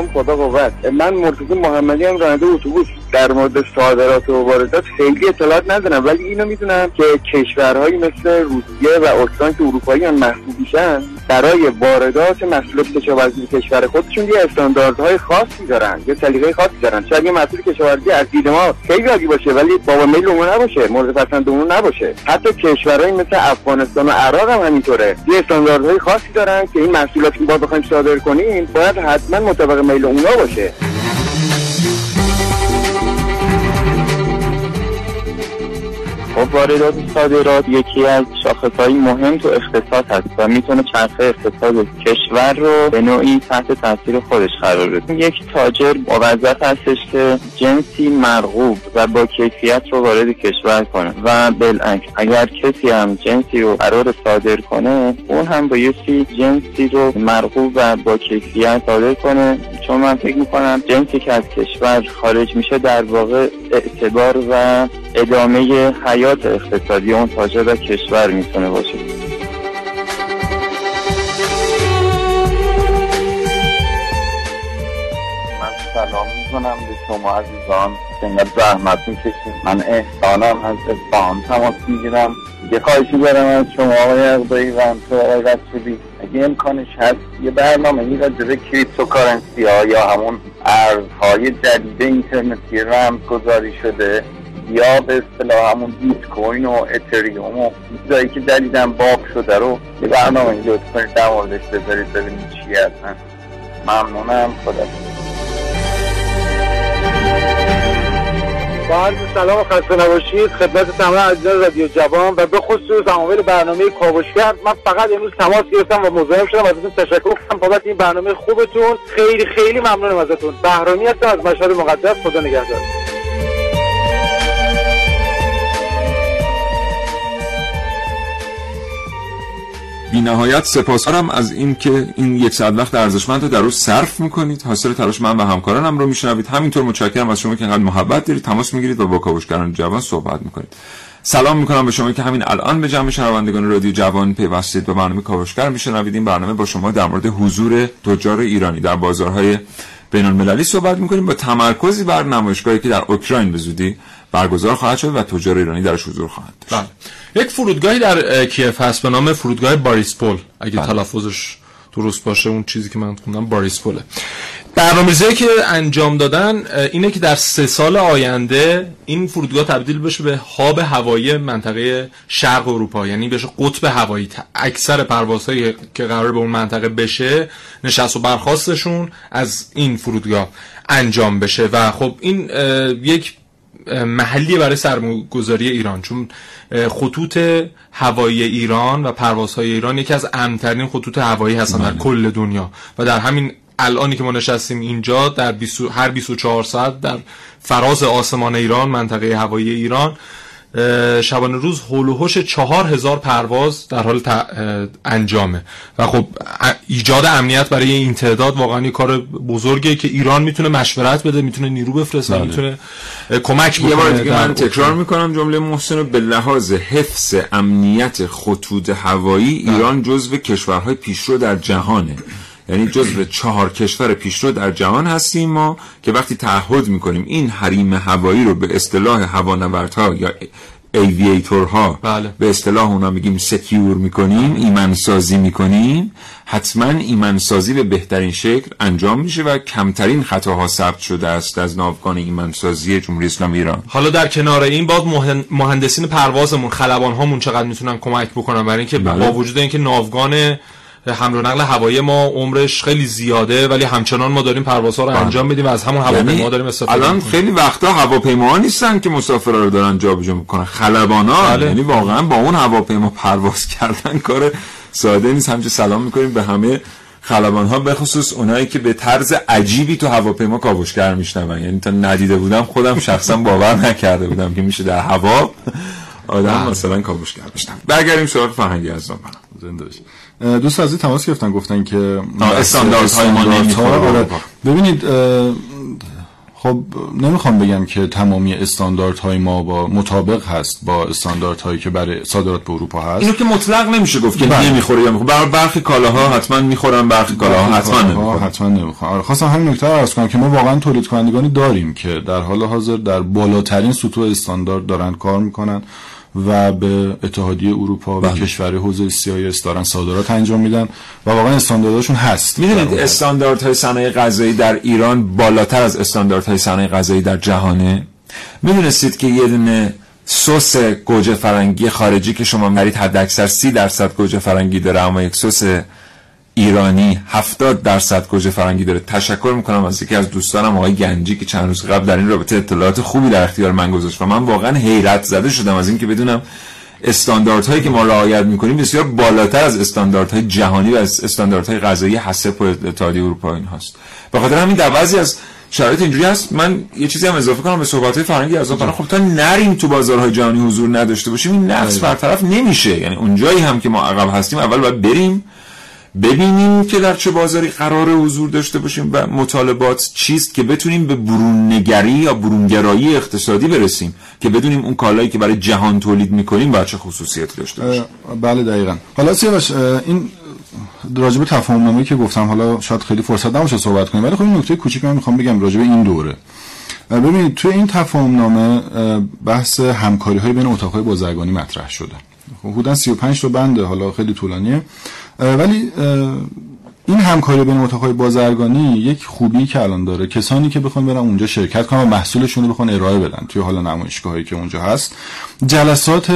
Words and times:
خدا 0.02 0.36
قوت. 0.36 0.72
من 0.92 1.14
مرتضی 1.14 1.54
محمدی 1.54 2.04
هم 2.04 2.16
راننده 2.16 2.46
اتوبوس. 2.46 2.86
در 3.14 3.32
مورد 3.32 3.64
صادرات 3.76 4.28
و 4.28 4.32
واردات 4.32 4.84
خیلی 4.96 5.28
اطلاعات 5.28 5.70
ندارم 5.70 6.06
ولی 6.06 6.24
اینو 6.24 6.44
می‌دونم 6.44 6.90
که 6.90 7.04
کشورهایی 7.32 7.96
مثل 7.96 8.42
روسیه 8.42 8.98
و 9.02 9.04
اوکراین 9.04 9.54
که 9.54 9.62
اروپایی 9.64 10.04
هم 10.04 10.14
محبوب 10.14 10.60
میشن 10.60 11.02
برای 11.28 11.68
واردات 11.80 12.42
محصولات 12.42 12.86
کشاورزی 12.86 13.46
کشور 13.46 13.86
خودشون 13.86 14.24
یه 14.24 14.34
استانداردهای 14.44 15.18
خاصی 15.18 15.66
دارن 15.68 16.00
یه 16.06 16.14
سلیقه 16.14 16.52
خاصی 16.52 16.78
دارن. 16.82 17.06
شاید 17.10 17.24
یه 17.24 17.30
محصول 17.30 17.62
کشاورزی 17.62 18.10
از 18.10 18.30
دید 18.30 18.48
ما 18.48 18.74
خیلی 18.86 19.08
عالی 19.08 19.26
باشه 19.26 19.52
ولی 19.52 19.78
بابا 19.86 20.06
میل 20.06 20.28
اون 20.28 20.48
نباشه 20.48 20.88
مورد 20.88 21.14
پسند 21.14 21.48
اون 21.48 21.72
نباشه. 21.72 22.14
حتی 22.24 22.52
کشورهایی 22.52 23.12
مثل 23.12 23.36
افغانستان 23.36 24.06
و 24.06 24.10
عراق 24.10 24.50
هم 24.50 24.60
همینطوره. 24.60 25.16
یه 25.28 25.38
استانداردهای 25.38 25.98
خاصی 25.98 26.32
دارن 26.34 26.66
که 26.72 26.80
این 26.80 26.90
محصولاتی 26.90 27.38
که 27.38 27.44
با 27.44 27.58
بخوایم 27.58 27.82
صادر 27.90 28.18
کنیم 28.18 28.64
باید 28.74 28.98
حتما 28.98 29.50
مطابق 29.50 29.78
میل 29.84 30.04
اونا 30.04 30.36
باشه. 30.38 30.72
خب 36.34 36.54
واردات 36.54 36.94
صادرات 37.14 37.68
یکی 37.68 38.06
از 38.06 38.24
شاخصهای 38.42 38.92
مهم 38.92 39.38
تو 39.38 39.48
اقتصاد 39.48 40.04
هست 40.10 40.28
و 40.38 40.48
می‌تونه 40.48 40.84
چرخه 40.92 41.24
اقتصاد 41.24 41.86
کشور 42.06 42.52
رو 42.52 42.90
به 42.90 43.00
نوعی 43.00 43.40
تحت 43.48 43.72
تاثیر 43.72 44.20
خودش 44.20 44.50
قرار 44.60 44.90
بده. 44.90 45.14
یک 45.14 45.34
تاجر 45.54 45.94
موظف 46.08 46.62
هستش 46.62 46.98
که 47.12 47.38
جنسی 47.56 48.08
مرغوب 48.08 48.78
و 48.94 49.06
با 49.06 49.26
کیفیت 49.26 49.82
رو 49.92 50.00
وارد 50.00 50.28
کشور 50.28 50.84
کنه 50.84 51.14
و 51.24 51.50
بالعکس 51.50 52.08
اگر 52.16 52.46
کسی 52.46 52.90
هم 52.90 53.14
جنسی 53.14 53.60
رو 53.60 53.76
قرار 53.76 54.14
صادر 54.24 54.56
کنه 54.56 55.14
اون 55.28 55.46
هم 55.46 55.68
بایستی 55.68 56.26
جنسی 56.38 56.88
رو 56.88 57.12
مرغوب 57.18 57.72
و 57.74 57.96
با 57.96 58.16
کیفیت 58.16 58.82
صادر 58.86 59.14
کنه. 59.14 59.58
چون 59.86 60.00
من 60.00 60.14
فکر 60.14 60.36
می‌کنم 60.36 60.82
جنسی 60.88 61.18
که 61.18 61.32
از 61.32 61.42
کشور 61.56 62.02
خارج 62.20 62.56
میشه 62.56 62.78
در 62.78 63.02
واقع 63.02 63.48
اعتبار 63.72 64.44
و 64.50 64.88
ادامه 65.14 65.92
حیات 66.06 66.23
اقتصادی 66.28 67.12
اون 67.14 67.26
تاجر 67.26 67.68
و 67.68 67.76
کشور 67.76 68.30
می‌تونه 68.30 68.70
باشه. 68.70 68.98
سلام 75.94 76.26
می‌کنم 76.36 76.74
به 76.74 76.94
شما 77.06 77.36
عزیزان. 77.36 77.90
که 78.20 78.44
زحمت 78.56 78.98
می‌کشید. 79.06 79.54
من 79.64 79.80
احسانم 79.80 80.64
از 80.64 80.76
اصفهان 80.88 81.42
تماس 81.48 81.74
می‌گیرم. 81.88 82.34
یه 82.72 82.80
خواهشی 82.80 83.18
دارم 83.18 83.46
از 83.46 83.66
شما 83.76 83.94
آقای 83.94 84.28
اقدایی 84.28 84.70
و 84.70 84.80
همطور 84.80 85.20
آقای 85.20 85.42
رسولی. 85.42 85.98
اگه 86.22 86.44
امکانش 86.44 86.86
هست 86.98 87.16
یه 87.42 87.50
برنامه 87.50 88.02
ای 88.02 88.16
راجع 88.16 88.44
به 88.44 88.56
کریپتوکارنسی 88.56 89.64
ها 89.64 89.84
یا 89.84 90.06
همون 90.06 90.40
ارزهای 90.66 91.50
جدید 91.50 92.02
اینترنتی 92.02 92.80
رمز 92.80 93.20
گذاری 93.20 93.72
شده 93.82 94.24
یا 94.70 95.00
به 95.00 95.22
اصطلاح 95.22 95.70
همون 95.70 95.90
بیت 95.90 96.28
کوین 96.28 96.66
و 96.66 96.86
اتریوم 96.94 97.58
و 97.58 97.70
چیزایی 98.02 98.28
که 98.28 98.40
جدیدن 98.40 98.92
باب 98.92 99.20
شده 99.34 99.58
رو 99.58 99.78
یه 100.02 100.08
برنامه 100.08 100.66
لطف 100.66 100.92
کنید 100.94 101.14
در 101.14 101.30
موردش 101.30 101.66
بذارید 101.66 102.12
ببینید 102.12 102.50
چی 102.50 102.74
هستن. 102.74 103.16
ممنونم. 103.86 104.54
خدا 104.64 104.86
با 108.88 109.10
سلام 109.34 109.60
و 109.60 109.64
خسته 109.64 109.96
نباشید. 109.96 110.50
خدمت 110.50 110.98
تمام 110.98 111.18
عزیزان 111.18 111.60
رادیو 111.60 111.88
جوان 111.88 112.34
و 112.36 112.46
به 112.46 112.58
خصوص 112.58 113.08
عوامل 113.08 113.42
برنامه 113.42 113.84
کاوشگر 114.00 114.54
من 114.64 114.74
فقط 114.84 115.10
امروز 115.12 115.32
تماس 115.38 115.64
گرفتم 115.72 116.04
و 116.04 116.10
مزاحم 116.10 116.46
شدم. 116.46 116.64
ازتون 116.64 116.90
تشکر 116.96 117.34
کنم 117.34 117.58
بابت 117.60 117.82
این 117.84 117.96
برنامه 117.96 118.34
خوبتون. 118.34 118.98
خیلی 119.06 119.46
خیلی 119.46 119.80
ممنونم 119.80 120.16
ازتون. 120.16 120.54
بهرامی 120.62 121.06
هستم 121.06 121.28
از 121.28 121.46
مشهد 121.46 121.70
مقدس. 121.70 122.16
خدا 122.22 122.40
نگهدار. 122.40 123.03
بی 130.14 130.20
نهایت 130.20 130.64
سپاسگزارم 130.64 131.30
از 131.30 131.52
این 131.52 131.74
که 131.74 132.14
این 132.16 132.36
یک 132.36 132.54
ساعت 132.54 132.74
وقت 132.74 132.94
ارزشمند 132.94 133.42
رو 133.42 133.48
در 133.48 133.60
روز 133.60 133.76
صرف 133.76 134.20
می‌کنید. 134.20 134.62
حاصل 134.62 134.92
تلاش 134.92 135.20
من 135.20 135.36
و 135.36 135.44
همکارانم 135.44 135.98
رو 135.98 136.06
میشنوید. 136.06 136.46
همینطور 136.46 136.82
متشکرم 136.82 137.28
از 137.28 137.40
شما 137.40 137.54
که 137.54 137.64
انقدر 137.64 137.82
محبت 137.82 138.24
دارید 138.24 138.42
تماس 138.42 138.74
می‌گیرید 138.74 139.00
و 139.00 139.06
با 139.06 139.18
کاوشگران 139.18 139.72
جوان 139.72 140.00
صحبت 140.00 140.42
می‌کنید. 140.42 140.72
سلام 141.22 141.56
می‌کنم 141.56 141.86
به 141.86 141.92
شما 141.92 142.12
که 142.12 142.22
همین 142.22 142.44
الان 142.46 142.80
به 142.80 142.88
جمع 142.88 143.10
شنوندگان 143.10 143.70
رادیو 143.70 143.92
جوان 143.92 144.34
پیوستید. 144.34 144.86
به 144.86 144.94
برنامه 144.94 145.22
کاوشگر 145.22 145.68
میشنوید. 145.68 146.14
این 146.14 146.24
برنامه 146.24 146.52
با 146.52 146.64
شما 146.64 146.90
در 146.90 147.06
مورد 147.06 147.26
حضور 147.26 147.86
تجار 147.86 148.40
ایرانی 148.40 148.80
در 148.80 148.96
بازارهای 148.96 149.58
بین 150.10 150.26
المللی 150.26 150.64
صحبت 150.64 150.98
می‌کنیم. 150.98 151.26
با 151.26 151.34
تمرکزی 151.34 152.04
بر 152.04 152.22
نمایشگاهی 152.22 152.78
که 152.78 152.88
در 152.88 153.02
اوکراین 153.08 153.52
به 153.52 153.58
زودی 153.58 153.96
برگزار 154.32 154.74
خواهد 154.74 154.98
شد 154.98 155.16
و 155.16 155.22
تجار 155.22 155.58
ایرانی 155.58 155.82
درش 155.82 156.08
حضور 156.08 156.28
خواهند 156.28 156.54
داشت. 156.68 156.84
یک 157.36 157.48
فرودگاهی 157.48 157.98
در 157.98 158.44
کیف 158.46 158.80
هست 158.80 159.02
به 159.02 159.10
نام 159.10 159.32
فرودگاه 159.32 159.76
باریسپول. 159.76 160.38
اگه 160.60 160.76
بله. 160.76 160.86
تلفظش 160.86 161.56
درست 161.96 162.24
باشه 162.24 162.50
اون 162.50 162.64
چیزی 162.64 162.88
که 162.90 162.98
من 162.98 163.16
خوندم 163.16 163.46
باریسپوله. 163.46 164.00
برنامه‌ریزی 164.74 165.34
که 165.34 165.46
انجام 165.66 166.18
دادن 166.18 166.64
اینه 166.92 167.10
که 167.10 167.18
در 167.18 167.34
سه 167.34 167.66
سال 167.66 167.96
آینده 167.96 168.92
این 169.06 169.26
فرودگاه 169.26 169.64
تبدیل 169.64 169.98
بشه 169.98 170.24
به 170.24 170.36
هاب 170.36 170.78
هوایی 170.78 171.36
منطقه 171.36 172.10
شرق 172.28 172.68
اروپا. 172.68 173.06
یعنی 173.06 173.28
بشه 173.28 173.48
قطب 173.58 173.84
هوایی. 173.84 174.28
اکثر 174.54 175.02
پروازهایی 175.04 175.74
که 175.94 176.04
قرار 176.04 176.32
به 176.32 176.38
اون 176.38 176.50
منطقه 176.50 176.88
بشه 176.88 177.50
نشست 177.84 178.16
و 178.16 178.18
برخواستشون 178.18 179.10
از 179.30 179.66
این 179.74 179.96
فرودگاه 179.96 180.48
انجام 180.88 181.40
بشه. 181.40 181.66
و 181.72 181.90
خب 181.90 182.16
این 182.20 182.50
یک 183.02 183.34
محلی 183.86 184.58
برای 184.58 184.76
سرمایه‌گذاری 184.76 185.68
ایران 185.68 186.02
چون 186.02 186.28
خطوط 186.88 187.38
هوایی 187.92 188.42
ایران 188.42 189.06
و 189.06 189.12
پروازهای 189.12 189.72
ایران 189.72 189.98
یکی 189.98 190.14
از 190.14 190.26
امنترین 190.32 190.86
خطوط 190.86 191.18
هوایی 191.18 191.56
هستن 191.56 191.78
در 191.78 191.90
بله. 191.90 191.98
کل 191.98 192.30
دنیا 192.30 192.70
و 192.98 193.04
در 193.04 193.18
همین 193.18 193.52
الانی 193.78 194.16
که 194.16 194.22
ما 194.22 194.32
نشستیم 194.32 194.80
اینجا 194.80 195.28
در 195.28 195.52
20 195.52 195.80
هر 195.80 196.08
24 196.08 196.62
ساعت 196.64 197.00
در 197.00 197.18
فراز 197.60 198.02
آسمان 198.02 198.54
ایران 198.54 198.88
منطقه 198.88 199.36
هوایی 199.36 199.70
ایران 199.70 200.16
شبانه 201.20 201.56
روز 201.56 201.80
هول 201.80 202.08
و 202.08 202.28
چهار 202.28 202.86
هزار 202.86 203.18
پرواز 203.18 203.88
در 203.88 204.02
حال 204.02 204.20
انجامه 205.04 205.64
و 205.98 206.06
خب 206.06 206.26
ایجاد 206.88 207.24
امنیت 207.26 207.68
برای 207.68 207.92
این 207.92 208.14
تعداد 208.14 208.56
واقعا 208.56 208.90
کار 208.90 209.20
بزرگه 209.20 209.96
که 209.96 210.08
ایران 210.08 210.42
می‌تونه 210.42 210.68
مشورت 210.68 211.22
بده 211.26 211.42
می‌تونه 211.42 211.68
نیرو 211.68 211.92
بفرسته 211.92 212.34
بله. 212.34 212.44
می‌تونه 212.44 212.78
کمک 213.42 213.78
بکنه 213.78 213.90
یه 213.90 213.96
بار 213.96 214.10
دیگه 214.10 214.32
من 214.32 214.54
تکرار 214.54 214.94
می‌کنم 214.94 215.34
جمله 215.34 215.58
محسن 215.58 216.02
به 216.02 216.20
لحاظ 216.20 216.72
حفظ 216.72 217.34
امنیت 217.52 218.26
خطوط 218.26 218.88
هوایی 218.88 219.62
بله. 219.62 219.74
ایران 219.74 220.02
جزو 220.02 220.36
کشورهای 220.36 220.94
پیشرو 220.94 221.38
در 221.38 221.56
جهانه 221.56 222.16
یعنی 222.68 222.86
جزو 222.86 223.24
چهار 223.24 223.72
کشور 223.72 224.14
پیشرو 224.14 224.52
در 224.52 224.70
جهان 224.70 225.06
هستیم 225.06 225.50
ما 225.50 225.76
که 226.02 226.12
وقتی 226.12 226.34
تعهد 226.34 226.88
می‌کنیم 226.88 227.24
این 227.26 227.48
حریم 227.48 227.94
هوایی 227.94 228.44
رو 228.44 228.54
به 228.54 228.76
اصطلاح 228.76 229.36
هوانوردها 229.36 230.14
یا 230.14 230.30
ایوییتورها 230.94 231.98
بله. 232.02 232.34
به 232.38 232.50
اصطلاح 232.50 232.90
اونا 232.90 233.10
میگیم 233.10 233.38
سکیور 233.38 233.94
می‌کنیم 233.94 234.54
ایمنسازی 234.54 235.36
می‌کنیم 235.36 236.12
حتما 236.44 236.90
ایمنسازی 236.90 237.74
به 237.74 237.82
بهترین 237.82 238.30
شکل 238.30 238.70
انجام 238.80 239.20
میشه 239.20 239.42
و 239.42 239.58
کمترین 239.58 240.22
خطاها 240.22 240.68
ثبت 240.68 240.98
شده 240.98 241.28
است 241.28 241.58
از 241.58 241.78
ناوگان 241.78 242.16
ایمنسازی 242.16 243.00
جمهوری 243.00 243.26
اسلامی 243.26 243.58
ایران 243.58 243.82
حالا 243.86 244.10
در 244.10 244.28
کنار 244.28 244.62
این 244.62 244.86
باز 244.86 245.02
مهندسین 245.50 246.06
پروازمون 246.06 246.70
خلبان 246.70 247.12
هامون 247.12 247.38
چقدر 247.38 247.68
می‌تونن 247.68 247.98
کمک 247.98 248.30
بکنن 248.30 248.66
برای 248.66 248.78
اینکه 248.78 248.98
بله. 248.98 249.26
با 249.26 249.32
وجود 249.32 249.58
اینکه 249.58 249.78
ناوگان 249.78 250.56
حمل 251.12 251.36
و 251.36 251.42
نقل 251.42 251.60
هوایی 251.60 252.00
ما 252.00 252.24
عمرش 252.24 252.84
خیلی 252.84 253.06
زیاده 253.06 253.68
ولی 253.68 253.84
همچنان 253.84 254.32
ما 254.32 254.42
داریم 254.42 254.62
پروازها 254.62 255.04
رو 255.04 255.10
بله. 255.10 255.20
انجام 255.20 255.46
میدیم 255.46 255.66
و 255.66 255.68
از 255.68 255.84
همون 255.84 256.02
هواپیما 256.02 256.32
یعنی 256.32 256.50
داریم 256.50 256.66
استفاده 256.66 256.92
الان 256.92 257.20
خیلی 257.20 257.50
وقتا 257.50 257.92
هواپیما 257.92 258.58
نیستن 258.58 258.98
که 258.98 259.10
مسافرا 259.10 259.64
رو 259.64 259.70
دارن 259.70 259.98
جابجا 259.98 260.34
می‌کنن. 260.34 260.64
خلبانا. 260.64 261.42
بله. 261.42 261.66
یعنی 261.66 261.80
واقعا 261.80 262.22
با 262.22 262.36
اون 262.36 262.54
هواپیما 262.54 263.10
پرواز 263.10 263.66
کردن 263.66 264.18
کار 264.18 264.52
ساده 264.92 265.32
نیست. 265.32 265.48
همچه 265.48 265.68
سلام 265.68 266.02
می‌کنیم 266.02 266.32
به 266.32 266.42
همه 266.42 266.80
خلبان 267.20 267.66
ها 267.66 267.78
به 267.78 267.94
خصوص 267.94 268.32
اونایی 268.32 268.66
که 268.66 268.78
به 268.78 268.92
طرز 268.92 269.34
عجیبی 269.48 269.96
تو 269.96 270.08
هواپیما 270.08 270.58
کاوشگر 270.58 271.14
میشنون. 271.14 271.62
یعنی 271.62 271.80
تا 271.80 271.90
ندیده 271.90 272.36
بودم 272.36 272.62
خودم 272.62 272.98
شخصا 272.98 273.36
باور 273.36 273.74
نکرده 273.74 274.26
بودم 274.26 274.54
که 274.54 274.62
میشه 274.62 274.84
در 274.84 274.98
هوا 274.98 275.50
آدم 276.26 276.58
بله. 276.58 276.70
مثلا 276.70 277.00
کاوشگر 277.00 277.42
بشنم 277.54 277.80
برگردیم 277.86 278.26
سراغ 278.26 278.52
فرهنگی 278.52 278.90
از 278.90 279.10
من 279.10 279.16
زنده 279.62 279.84
دوست 280.40 280.80
عزیز 280.80 280.98
تماس 280.98 281.26
گرفتن 281.26 281.50
گفتن 281.50 281.84
که 281.84 282.22
استانداردهای 282.40 283.30
ما 283.30 283.44
نمی‌خوره 283.44 284.26
ببینید 284.66 285.02
خب 286.54 286.78
نمی‌خوام 287.20 287.58
بگم 287.58 287.84
که 287.84 288.06
تمامی 288.06 288.54
استانداردهای 288.54 289.38
ما 289.38 289.62
با 289.62 289.86
مطابق 289.86 290.46
هست 290.48 290.78
با 290.82 291.04
استانداردهایی 291.04 291.78
که 291.78 291.90
برای 291.90 292.24
صادرات 292.24 292.64
به 292.64 292.72
اروپا 292.72 293.00
هست. 293.00 293.22
اینو 293.22 293.34
که 293.34 293.44
مطلق 293.44 293.88
نمیشه 293.88 294.20
گفت 294.20 294.38
که 294.38 294.46
بله. 294.46 294.70
نمی‌خوره 294.70 295.02
یا 295.02 295.10
می‌خوره 295.10 295.44
برخی 295.44 295.80
کالاها 295.80 296.28
حتما 296.28 296.60
می‌خورن 296.60 297.08
برخی 297.08 297.36
کالاها 297.36 297.74
حتما 297.74 298.02
نمی‌خورن. 298.02 298.38
حتما 298.38 298.68
نمی‌خورن. 298.68 299.12
آره 299.12 299.22
خواستم 299.22 299.46
همین 299.46 299.68
نکته 299.68 299.86
رو 299.86 299.92
عرض 299.92 300.14
کنم 300.14 300.28
که 300.28 300.38
ما 300.38 300.50
واقعا 300.50 300.78
تولید 300.78 301.06
کنندگانی 301.06 301.48
داریم 301.48 301.94
که 301.94 302.20
در 302.26 302.40
حال 302.40 302.62
حاضر 302.62 302.96
در 302.96 303.20
بالاترین 303.20 303.92
سطوح 303.92 304.30
استاندارد 304.30 304.86
دارن 304.86 305.14
کار 305.14 305.38
می‌کنن. 305.38 305.82
و 306.36 306.72
به 306.72 307.16
اتحادیه 307.22 307.70
اروپا 307.70 308.18
و 308.18 308.20
بله. 308.20 308.40
کشور 308.40 308.76
حوزه 308.76 309.08
CIS 309.08 309.62
دارن 309.64 309.82
صادرات 309.82 310.30
انجام 310.30 310.60
میدن 310.60 310.88
و 311.26 311.30
واقعا 311.30 311.56
استانداردشون 311.56 312.16
هست. 312.16 312.58
می‌دونید 312.58 312.98
استانداردهای 312.98 313.74
صنایع 313.74 314.10
غذایی 314.10 314.52
در 314.52 314.80
ایران 314.82 315.36
بالاتر 315.36 315.82
از 315.82 315.96
استانداردهای 315.96 316.58
صنایع 316.58 316.88
غذایی 316.88 317.22
در 317.22 317.36
جهانه. 317.36 318.06
می‌دونستید 318.62 319.16
که 319.16 319.26
یه 319.26 319.48
دونه 319.48 319.94
سس 320.24 320.76
گوجه 320.76 321.34
فرنگی 321.34 321.90
خارجی 321.90 322.34
که 322.34 322.44
شما 322.44 322.68
مرید 322.68 322.94
حد 322.94 323.16
اکثر 323.16 323.46
سی 323.46 323.72
درصد 323.72 324.14
گوجه 324.14 324.38
فرنگی 324.38 324.80
داره 324.80 325.00
اما 325.00 325.22
یک 325.22 325.36
سس 325.36 325.62
ایرانی 326.54 327.20
70 327.26 327.82
درصد 327.82 328.28
گوجه 328.28 328.50
فرنگی 328.50 328.84
داره. 328.84 329.00
تشکر 329.00 329.52
می‌کنم 329.56 329.84
از 329.84 330.02
یکی 330.02 330.14
از 330.14 330.30
دوستانم 330.30 330.76
آقای 330.76 330.94
گنجی 330.94 331.36
که 331.36 331.44
چند 331.44 331.66
روز 331.66 331.82
قبل 331.82 332.06
در 332.06 332.16
این 332.16 332.28
رابطه 332.28 332.56
اطلاعات 332.56 333.00
خوبی 333.00 333.30
در 333.30 333.42
اختیار 333.42 333.72
من 333.72 333.90
گذاشت 333.90 334.22
و 334.22 334.26
من 334.26 334.42
واقعا 334.42 334.76
حیرت 334.76 335.22
زده 335.22 335.50
شدم 335.50 335.74
از 335.74 335.88
اینکه 335.88 336.06
بدونم 336.06 336.42
استانداردهایی 337.04 337.82
که 337.82 337.90
ما 337.90 338.02
رعایت 338.02 338.44
می‌کنیم 338.44 338.76
بسیار 338.76 339.04
بالاتر 339.04 339.64
از 339.64 339.80
استانداردهای 339.80 340.42
جهانی 340.42 340.92
و 340.92 340.96
از 340.96 341.24
استانداردهای 341.24 341.78
غذایی 341.78 342.16
حسب 342.16 342.62
و 342.62 342.64
اتحادیه 342.64 343.22
اروپا 343.22 343.54
این 343.54 343.64
هست 343.64 343.96
به 344.30 344.40
خاطر 344.40 344.58
همین 344.58 344.76
در 344.76 344.90
بعضی 344.90 345.18
از 345.18 345.36
شرایط 345.70 346.02
اینجوری 346.02 346.24
هست. 346.24 346.52
من 346.52 346.84
یه 346.96 347.08
چیزی 347.08 347.26
هم 347.26 347.34
اضافه 347.34 347.62
کنم 347.62 347.78
به 347.78 347.84
صحبت 347.84 348.22
فرنگی 348.22 348.56
از 348.56 348.72
خب 348.72 349.06
تا 349.08 349.18
نریم 349.18 349.74
تو 349.74 349.88
بازارهای 349.88 350.30
جهانی 350.30 350.66
حضور 350.66 350.98
نداشته 350.98 351.30
باشیم 351.30 351.52
این 351.52 351.70
نقص 351.70 351.98
برطرف 351.98 352.42
نمیشه. 352.44 352.98
یعنی 352.98 353.16
اونجایی 353.16 353.60
هم 353.60 353.80
که 353.80 353.88
ما 353.88 354.02
عقب 354.02 354.34
هستیم 354.34 354.58
اول 354.58 354.78
باید 354.78 355.00
بریم 355.00 355.44
ببینیم 356.22 356.84
که 356.84 356.98
در 357.00 357.14
چه 357.14 357.30
بازاری 357.30 357.68
قرار 357.68 358.10
حضور 358.10 358.50
داشته 358.50 358.78
باشیم 358.78 359.10
و 359.12 359.26
مطالبات 359.26 360.10
چیست 360.14 360.54
که 360.54 360.62
بتونیم 360.62 361.06
به 361.06 361.14
بروننگری 361.16 362.10
یا 362.10 362.34
برونگرایی 362.34 363.16
اقتصادی 363.16 363.68
برسیم 363.68 364.14
که 364.40 364.48
بدونیم 364.48 364.84
اون 364.84 364.94
کالایی 364.94 365.28
که 365.28 365.38
برای 365.38 365.56
جهان 365.56 366.00
تولید 366.00 366.30
می‌کنیم 366.30 366.70
با 366.70 366.84
چه 366.84 366.98
خصوصیتی 366.98 367.56
داشته 367.56 367.82
باشه 367.82 368.04
بله 368.40 368.62
دقیقا. 368.64 368.96
حالا 369.16 369.34
سیاوش 369.34 369.70
این 369.70 370.28
راجب 371.16 371.44
تفاهم 371.44 371.84
نامه 371.84 372.04
که 372.04 372.16
گفتم 372.16 372.46
حالا 372.46 372.80
شاید 372.80 373.02
خیلی 373.02 373.22
فرصت 373.22 373.46
نباشه 373.46 373.78
صحبت 373.78 374.10
کنیم 374.10 374.24
ولی 374.24 374.36
خب 374.36 374.42
این 374.42 374.56
نکته 374.56 374.76
کوچیک 374.76 375.04
من 375.04 375.14
می‌خوام 375.14 375.36
بگم 375.36 375.60
راجب 375.60 375.80
این 375.80 376.02
دوره. 376.02 376.36
ببینید 377.10 377.54
توی 377.54 377.72
این 377.72 377.86
تفاهم 377.86 378.36
نامه 378.36 378.80
بحث 379.44 379.80
همکاری 379.80 380.38
های 380.38 380.52
بین 380.52 380.66
اتاق 380.66 380.92
های 380.92 381.02
بازرگانی 381.02 381.52
مطرح 381.52 381.90
شده. 381.90 382.14
حدودا 382.64 382.94
35 382.94 383.40
تا 383.40 383.48
بنده 383.48 383.84
حالا 383.84 384.12
خیلی 384.12 384.34
طولانیه. 384.34 384.82
ولی 385.38 385.92
این 387.06 387.18
همکاری 387.18 387.64
بین 387.64 387.76
اتاقهای 387.76 388.12
بازرگانی 388.12 388.98
یک 388.98 389.24
خوبی 389.24 389.66
که 389.66 389.80
الان 389.80 390.04
داره. 390.04 390.26
کسانی 390.26 390.68
که 390.68 390.80
بخوان 390.80 391.06
برن 391.06 391.16
اونجا 391.16 391.46
شرکت 391.46 391.86
کنن 391.86 392.00
و 392.00 392.06
محصولشون 392.06 392.64
رو 392.64 392.70
بخوان 392.70 392.90
ارائه 392.90 393.18
بدن 393.18 393.46
توی 393.48 393.62
حالا 393.62 393.80
نمایشگاهایی 393.82 394.44
که 394.44 394.56
اونجا 394.56 394.80
هست. 394.80 395.16
جلسات 395.66 396.30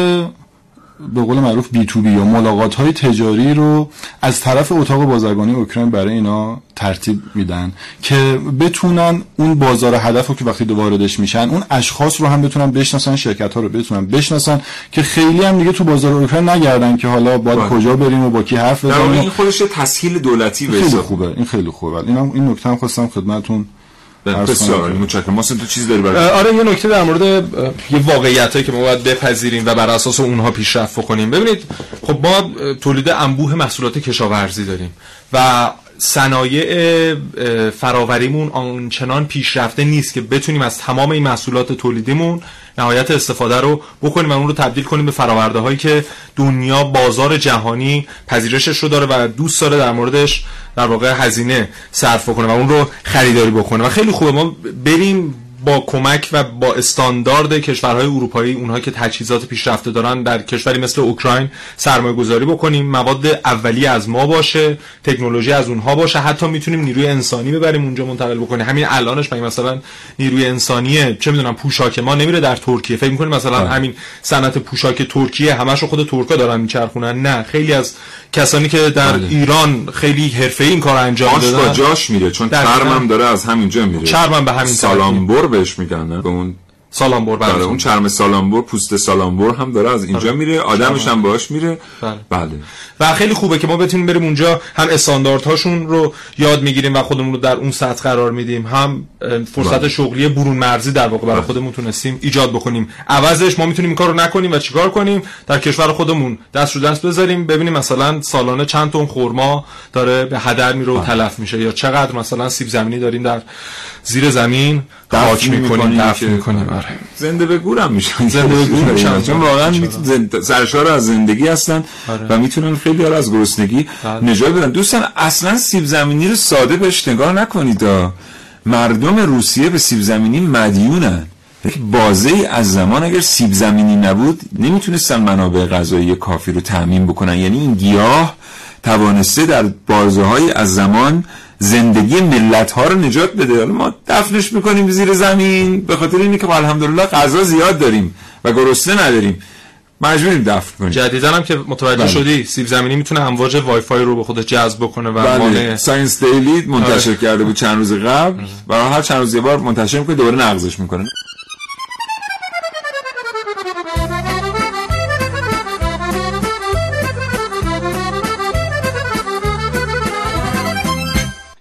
به 1.15 1.23
قول 1.23 1.37
معروف 1.37 1.69
بی 1.69 1.85
تو 1.85 2.01
بی 2.01 2.11
یا 2.11 2.25
ملاقات 2.25 2.75
های 2.75 2.93
تجاری 2.93 3.55
رو 3.55 3.91
از 4.23 4.41
طرف 4.41 4.73
اتاق 4.73 5.05
بازرگانی 5.05 5.53
اوکراین 5.53 5.91
برای 5.91 6.15
اینا 6.15 6.61
ترتیب 6.77 7.23
میدن 7.35 7.73
که 8.03 8.41
بتونن 8.61 9.23
اون 9.37 9.55
بازار 9.55 9.95
هدف 9.95 10.27
رو 10.27 10.35
که 10.35 10.45
وقتی 10.45 10.65
واردش 10.65 11.21
میشن 11.21 11.51
اون 11.51 11.63
اشخاص 11.71 12.21
رو 12.21 12.27
هم 12.27 12.43
بتونن 12.43 12.71
بشناسن 12.71 13.17
شرکت 13.17 13.55
ها 13.55 13.61
رو 13.61 13.69
بتونن 13.69 14.07
بشناسن 14.07 14.61
که 14.93 15.03
خیلی 15.03 15.45
هم 15.45 15.59
دیگه 15.59 15.73
تو 15.73 15.85
بازار 15.85 16.13
اوکراین 16.13 16.49
نگردن 16.49 16.97
که 16.97 17.09
حالا 17.09 17.39
باید 17.39 17.59
بله. 17.59 17.69
کجا 17.69 17.97
بریم 17.97 18.25
و 18.25 18.31
با 18.31 18.43
کی 18.43 18.57
حرف 18.57 18.85
بزنیم 18.85 19.11
این 19.11 19.31
خودش 19.31 19.63
تسهیل 19.73 20.19
دولتی 20.19 20.69
خیلی 20.69 20.89
خوبه 20.89 21.27
این 21.37 21.45
خیلی 21.45 21.71
خوبه 21.71 21.97
این 21.97 22.17
این 22.17 22.49
نکته 22.49 22.69
هم 22.69 22.77
خواستم 22.77 23.07
خدمتتون 23.07 23.67
بسیار 24.27 24.93
متشکرم. 24.93 25.35
ما 25.35 25.43
تو 25.43 25.67
چیز 25.67 25.89
داری 25.89 26.03
برای 26.03 26.29
آره 26.29 26.55
یه 26.55 26.63
نکته 26.63 26.89
در 26.89 27.03
مورد 27.03 27.23
یه 27.91 27.99
واقعیتایی 28.07 28.65
که 28.65 28.73
ما 28.73 28.81
باید 28.81 29.05
بپذیریم 29.05 29.67
و 29.67 29.75
بر 29.75 29.91
اساس 29.91 30.21
اونها 30.21 30.51
پیشرفت 30.51 30.99
بکنیم. 30.99 31.31
ببینید 31.31 31.65
خب 32.03 32.27
ما 32.27 32.51
تولید 32.81 33.09
انبوه 33.09 33.55
محصولات 33.55 33.99
کشاورزی 33.99 34.65
داریم 34.65 34.93
و 35.33 35.71
صنایع 35.99 37.15
فراوریمون 37.71 38.49
آنچنان 38.49 39.27
پیشرفته 39.27 39.85
نیست 39.85 40.15
که 40.15 40.21
بتونیم 40.21 40.63
از 40.63 40.79
تمام 40.79 41.11
این 41.11 41.23
محصولات 41.23 41.73
تولیدیمون 41.73 42.43
نهایت 42.79 43.11
استفاده 43.11 43.61
رو 43.61 43.81
بکنیم 44.03 44.31
و 44.31 44.33
اون 44.33 44.47
رو 44.47 44.53
تبدیل 44.53 44.85
کنیم 44.85 45.07
به 45.07 45.13
فراورده 45.13 45.59
هایی 45.59 45.77
که 45.77 46.05
دنیا 46.37 46.85
بازار 46.85 47.37
جهانی 47.37 48.09
پذیرشش 48.27 48.79
رو 48.79 48.89
داره 48.89 49.07
و 49.07 49.29
دوست 49.29 49.61
داره 49.61 49.77
در 49.77 49.93
موردش 49.93 50.45
در 50.77 50.87
واقع 50.87 51.15
هزینه 51.19 51.69
صرف 51.93 52.29
بکنه 52.29 52.47
و 52.47 52.51
اون 52.51 52.69
رو 52.69 52.89
خریداری 53.05 53.51
بکنه. 53.51 53.85
و 53.85 53.89
خیلی 53.89 54.11
خوبه 54.11 54.33
ما 54.33 54.57
بریم 54.85 55.35
با 55.65 55.85
کمک 55.87 56.29
و 56.33 56.45
با 56.45 56.75
استاندارد 56.75 57.53
کشورهای 57.53 58.07
اروپایی 58.07 58.53
اونها 58.53 58.81
که 58.81 58.91
تجهیزات 58.91 59.45
پیشرفته 59.45 59.91
دارن 59.91 60.23
در 60.23 60.43
کشوری 60.43 60.79
مثل 60.79 61.01
اوکراین 61.01 61.51
سرمایه 61.77 62.15
گذاری 62.15 62.45
بکنیم. 62.45 62.87
مواد 62.87 63.27
اولی 63.45 63.87
از 63.87 64.09
ما 64.09 64.27
باشه 64.27 64.79
تکنولوژی 65.05 65.53
از 65.53 65.69
اونها 65.69 65.95
باشه. 65.95 66.19
حتی 66.19 66.47
می‌تونیم 66.47 66.81
نیروی 66.81 67.07
انسانی 67.07 67.53
ببریم 67.53 67.85
اونجا 67.85 68.05
منتقل 68.05 68.39
بکنیم. 68.39 68.67
همین 68.67 68.87
الانش 68.89 69.33
مگه 69.33 69.43
مثلا 69.43 69.79
نیروی 70.19 70.47
انسانی 70.47 71.15
چه 71.15 71.31
می‌دونم 71.31 71.55
پوشاک 71.55 71.99
ما 71.99 72.15
نمیره 72.15 72.41
در 72.41 72.57
ترکیه. 72.57 72.97
فکر 72.97 73.11
می‌کنیم 73.11 73.35
مثلا 73.35 73.61
بله. 73.61 73.69
همین 73.69 73.95
صنعت 74.23 74.59
پوشاک 74.59 75.03
ترکیه 75.03 75.55
همش 75.55 75.85
خود 75.85 76.09
ترکا 76.09 76.37
دارن 76.37 76.61
میچرخونن؟ 76.61 77.23
نه. 77.23 77.43
خیلی 77.43 77.73
از 77.73 77.95
کسانی 78.33 78.69
که 78.69 78.91
در 78.91 79.13
بله. 79.13 79.29
ایران 79.29 79.89
خیلی 79.95 80.29
حرفه 80.29 80.65
این 80.65 80.81
کار 80.81 80.97
انجام 80.97 81.39
دادن 81.39 81.59
با 81.59 81.69
جاش 81.69 82.11
میره 82.11 82.31
چون 82.31 82.51
چرمم 82.51 83.07
داره 83.07 83.25
از 83.25 83.45
همینجا 83.45 83.87
میره. 83.87 84.05
چرمم 84.05 84.45
به 84.45 84.53
همین 84.53 84.75
سالامبر 84.75 85.48
بهش 85.49 85.79
میگن 85.79 86.07
نه 86.07 86.23
به 86.23 86.29
اون 86.29 86.55
سالامبر 86.91 87.37
بله 87.37 87.63
اون 87.65 87.77
چرم 87.77 88.09
سالامبر 88.09 88.61
پوست 88.61 88.97
سالامبر 88.97 89.55
هم 89.55 89.73
داره 89.73 89.91
از 89.91 90.05
اینجا 90.05 90.21
بله. 90.21 90.33
میره 90.33 90.61
آدمش 90.61 91.09
هم 91.09 91.23
باش 91.23 91.51
میره 91.51 91.79
بله. 92.01 92.17
بله 92.31 92.51
و 93.01 93.15
خیلی 93.15 93.35
خوبه 93.35 93.59
که 93.59 93.67
ما 93.67 93.77
بتونیم 93.77 94.07
بریم 94.07 94.25
اونجا 94.25 94.61
هم 94.75 94.89
استانداردهاشون 94.89 95.87
رو 95.87 96.15
یاد 96.39 96.63
می‌گیریم 96.63 96.95
و 96.95 97.03
خودمون 97.03 97.33
رو 97.33 97.41
در 97.41 97.57
اون 97.57 97.71
سطح 97.71 98.03
قرار 98.03 98.33
میدیم 98.33 98.67
هم 98.67 99.07
فرصت 99.55 99.79
بله. 99.79 99.89
شغلی 99.89 100.29
برون 100.29 100.57
مرزی 100.57 100.93
در 100.93 101.09
واقع 101.09 101.27
برای 101.27 101.37
بله. 101.37 101.47
خودمون 101.47 101.73
تونستیم 101.73 102.19
ایجاد 102.23 102.51
بکنیم 102.51 102.89
عوضش 103.09 103.59
ما 103.59 103.67
می‌تونیم 103.67 103.89
این 103.89 103.97
کارو 103.97 104.15
نکنیم 104.15 104.53
و 104.53 104.59
چیکار 104.59 104.91
کنیم 104.91 105.23
در 105.47 105.59
کشور 105.59 105.93
خودمون 105.93 106.39
دست 106.55 106.77
رو 106.77 106.83
دست 106.83 107.07
بذاریم 107.07 107.47
ببینیم 107.47 107.73
مثلا 107.73 108.23
سالانه 108.23 108.65
چند 108.65 108.91
تن 108.91 109.07
خرما 109.07 109.65
داره 109.93 110.25
به 110.25 110.39
هدر 110.39 110.73
میره 110.73 110.93
و. 110.93 111.05
تلف 111.05 111.39
میشه 111.39 111.61
یا 111.61 111.73
چقدر 111.73 112.13
مثلا 112.13 112.49
سیب 112.49 112.69
زمینی 112.69 112.99
داریم 112.99 113.23
در 113.23 113.43
زیر 114.09 114.31
زمین 114.31 114.83
خاک 115.11 115.51
می‌کنیم 115.51 116.01
دفن 116.01 116.27
می‌کنیم 116.27 116.69
آره. 116.69 116.85
زنده 117.17 117.47
به 117.47 117.59
گورم 117.59 117.93
میشن. 117.93 118.29
زنده 118.29 118.55
به 118.55 118.65
گور 118.65 118.85
میشن. 118.93 119.23
چون 119.23 119.41
واقعا 119.41 119.73
سرشار 120.43 120.87
از 120.89 121.07
زندگی 121.07 121.47
هستن 121.49 121.85
آره. 122.09 122.27
و 122.29 122.39
می‌تونن 122.39 122.77
خیلی 122.77 123.05
از 123.05 123.33
گرسنگی 123.33 123.87
بله. 124.05 124.25
نجات 124.31 124.53
بدن. 124.55 124.71
دوستان 124.71 125.03
اصلا 125.17 125.57
سیب 125.57 125.85
زمینی 125.85 126.29
رو 126.29 126.35
ساده 126.35 126.77
بهش 126.77 127.09
نگاه 127.09 127.33
نکنید 127.33 127.85
مردم 128.67 129.17
روسیه 129.17 129.69
به 129.69 129.79
سیب 129.79 130.01
زمینی 130.01 130.41
مدیونن. 130.41 131.27
بازه 131.93 132.31
ای 132.31 132.47
از 132.47 132.73
زمان 132.73 133.03
اگر 133.03 133.21
سیب 133.21 133.53
زمینی 133.53 133.97
نبود 133.97 134.41
نمی‌تونستن 134.59 135.21
منابع 135.21 135.67
غذایی 135.67 136.15
کافی 136.15 136.53
رو 136.53 136.61
تعمین 136.61 137.07
بکنن. 137.07 137.37
یعنی 137.39 137.59
این 137.59 137.75
گیاه 137.75 138.37
توانسته 138.83 139.47
در 139.47 139.63
بازه 139.87 140.23
های 140.23 140.53
از 140.53 140.75
زمان 140.75 141.25
زندگی 141.59 142.21
ملت 142.21 142.71
ها 142.71 142.85
رو 142.85 142.99
نجات 142.99 143.33
بده. 143.33 143.65
ما 143.65 143.95
دفنش 144.07 144.53
می‌کنیم 144.53 144.91
زیر 144.91 145.15
زمین. 145.15 145.81
به 145.81 145.97
خاطر 145.97 146.17
اینکه 146.17 146.39
که 146.39 146.51
الحمدلله 146.51 147.07
غذا 147.07 147.45
زیاد 147.45 147.79
داریم 147.79 148.15
و 148.45 148.53
گرسنه 148.53 149.03
نداریم. 149.03 149.43
مجبوریم 150.01 150.43
دفن 150.43 150.79
کنیم. 150.79 150.91
جدیدا 150.91 151.33
هم 151.33 151.43
که 151.43 151.59
متوجه 151.67 151.97
بله. 151.97 152.09
شدی 152.09 152.45
سیب 152.45 152.67
زمینی 152.67 152.97
می‌تونه 152.97 153.21
امواج 153.21 153.57
وای 153.57 153.81
فای 153.81 154.03
رو 154.03 154.17
به 154.17 154.25
خودش 154.25 154.45
جذب 154.45 154.79
بکنه 154.79 155.11
و 155.11 155.39
بله. 155.39 155.77
Science 155.77 156.25
Daily 156.25 156.67
منتشر 156.67 157.11
آره. 157.11 157.19
کرده 157.19 157.45
بود 157.45 157.57
چند 157.57 157.79
روز 157.79 157.93
قبل. 157.93 158.45
و 158.69 158.75
هر 158.75 159.03
چند 159.03 159.19
روز 159.19 159.35
یه 159.35 159.41
بار 159.41 159.59
منتشر 159.59 159.99
می‌کنه 159.99 160.17
دوباره 160.17 160.37
نقضش 160.37 160.79
می‌کنه. 160.79 161.09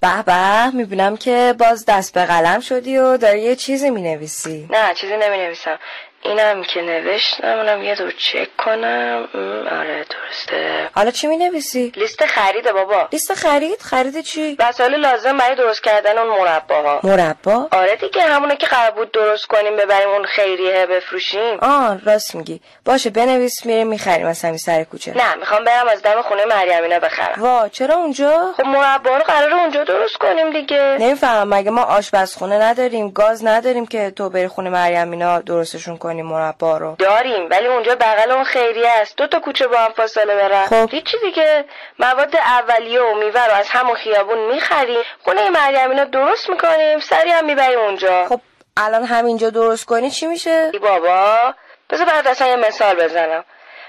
به 0.08 0.24
به 0.24 0.70
می‌بینم 0.76 1.18
که 1.18 1.56
باز 1.60 1.86
دست 1.86 2.14
به 2.14 2.26
قلم 2.26 2.60
شدی 2.60 2.98
و 2.98 3.18
داری 3.18 3.42
یه 3.42 3.56
چیزی 3.56 3.90
می‌نویسی. 3.90 4.68
نه 4.70 4.94
چیزی 4.94 5.14
نمی 5.14 5.38
نویسم 5.38 5.80
اینم 6.22 6.64
که 6.64 6.82
نوشتم 6.82 7.48
اونم 7.48 7.84
یه 7.84 7.96
دور 7.96 8.12
چک 8.12 8.58
کنم 8.58 9.28
آره 9.72 10.06
درسته 10.10 10.90
حالا 10.96 11.12
چی 11.12 11.28
می 11.28 11.38
نویسی؟ 11.38 11.92
لیست 11.96 12.26
خریده 12.26 12.74
بابا 12.74 13.08
لیست 13.12 13.34
خرید؟ 13.34 13.82
خرید 13.82 14.22
چی؟ 14.22 14.56
وسایل 14.60 14.96
لازم 14.96 15.38
برای 15.38 15.56
درست 15.56 15.84
کردن 15.84 16.18
اون 16.18 16.40
مرباها 16.40 17.00
مربا؟ 17.04 17.68
آره 17.72 17.96
دیگه 17.96 18.22
همونه 18.22 18.56
که 18.56 18.68
قرار 18.68 18.92
بود 18.92 19.12
درست 19.12 19.46
کنیم 19.46 19.76
ببریم 19.76 20.10
اون 20.10 20.26
خیریه 20.26 20.86
بفروشیم 20.86 21.58
آه 21.62 22.00
راست 22.06 22.36
میگی 22.36 22.62
باشه 22.86 23.10
بنویس 23.10 23.66
میریم 23.66 23.88
می‌خریم 23.88 24.26
از 24.26 24.42
همین 24.42 24.58
سر 24.58 24.84
کوچه 24.84 25.18
نه 25.18 25.36
می‌خوام 25.36 25.64
برم 25.64 25.88
از 25.88 26.02
دم 26.02 26.22
خونه 26.22 26.46
مریمینا 26.46 27.00
بخرم 27.00 27.44
وا 27.44 27.70
چرا 27.70 27.96
اونجا؟ 27.96 28.54
خب 28.58 28.66
مربا 28.66 29.18
رو 29.18 29.24
قرار 29.24 29.54
اونجا 29.54 29.84
درست 29.84 30.18
کنیم 30.18 30.52
دیگه 30.52 30.98
نمی‌فهمم 31.00 31.56
مگه 31.56 31.72
ما 31.72 31.84
آشپزخونه 31.84 32.58
نداریم 32.60 33.10
گاز 33.10 33.46
نداریم 33.46 33.86
که 33.86 34.12
تو 34.16 34.30
بری 34.30 34.48
خونه 34.48 34.70
مریمینا 34.70 35.40
درستشون 35.40 35.98
کنیم 35.98 36.07
مربا 36.14 36.78
رو؟ 36.78 36.96
داریم 37.00 37.50
ولی 37.50 37.68
اونجا 37.68 37.96
بغل 37.96 38.32
اون 38.32 38.44
خیریه 38.44 38.90
است. 38.90 39.18
دو 39.18 39.28
تا 39.28 39.40
کوچه 39.40 39.68
با 39.68 39.78
هم 39.78 39.92
فاصله 39.92 40.36
برن. 40.36 40.66
خب. 40.66 40.90
هیچ 40.92 41.16
که 41.36 41.66
مواد 42.00 42.36
اولیه 42.36 43.02
و 43.02 43.16
میوه 43.16 43.46
رو 43.46 43.54
از 43.54 43.70
همون 43.70 43.96
خیابون 43.96 44.54
می‌خریم. 44.54 45.02
خونه 45.24 45.50
مریم 45.50 46.04
درست 46.04 46.50
می‌کنیم 46.50 47.00
سری 47.00 47.30
هم 47.30 47.46
می‌بریم 47.46 47.80
اونجا. 47.80 48.26
خب 48.26 48.42
الان 48.78 49.04
همینجا 49.04 49.50
درست 49.50 49.86
کنی 49.86 50.12
چی 50.12 50.28
میشه؟ 50.28 50.70
ای 50.74 50.80
بابا 50.80 51.54
بذار 51.90 52.06
بعد 52.06 52.28
اصلا 52.28 52.48
یه 52.48 52.56
مثال 52.56 52.96
بزنم. 52.96 53.44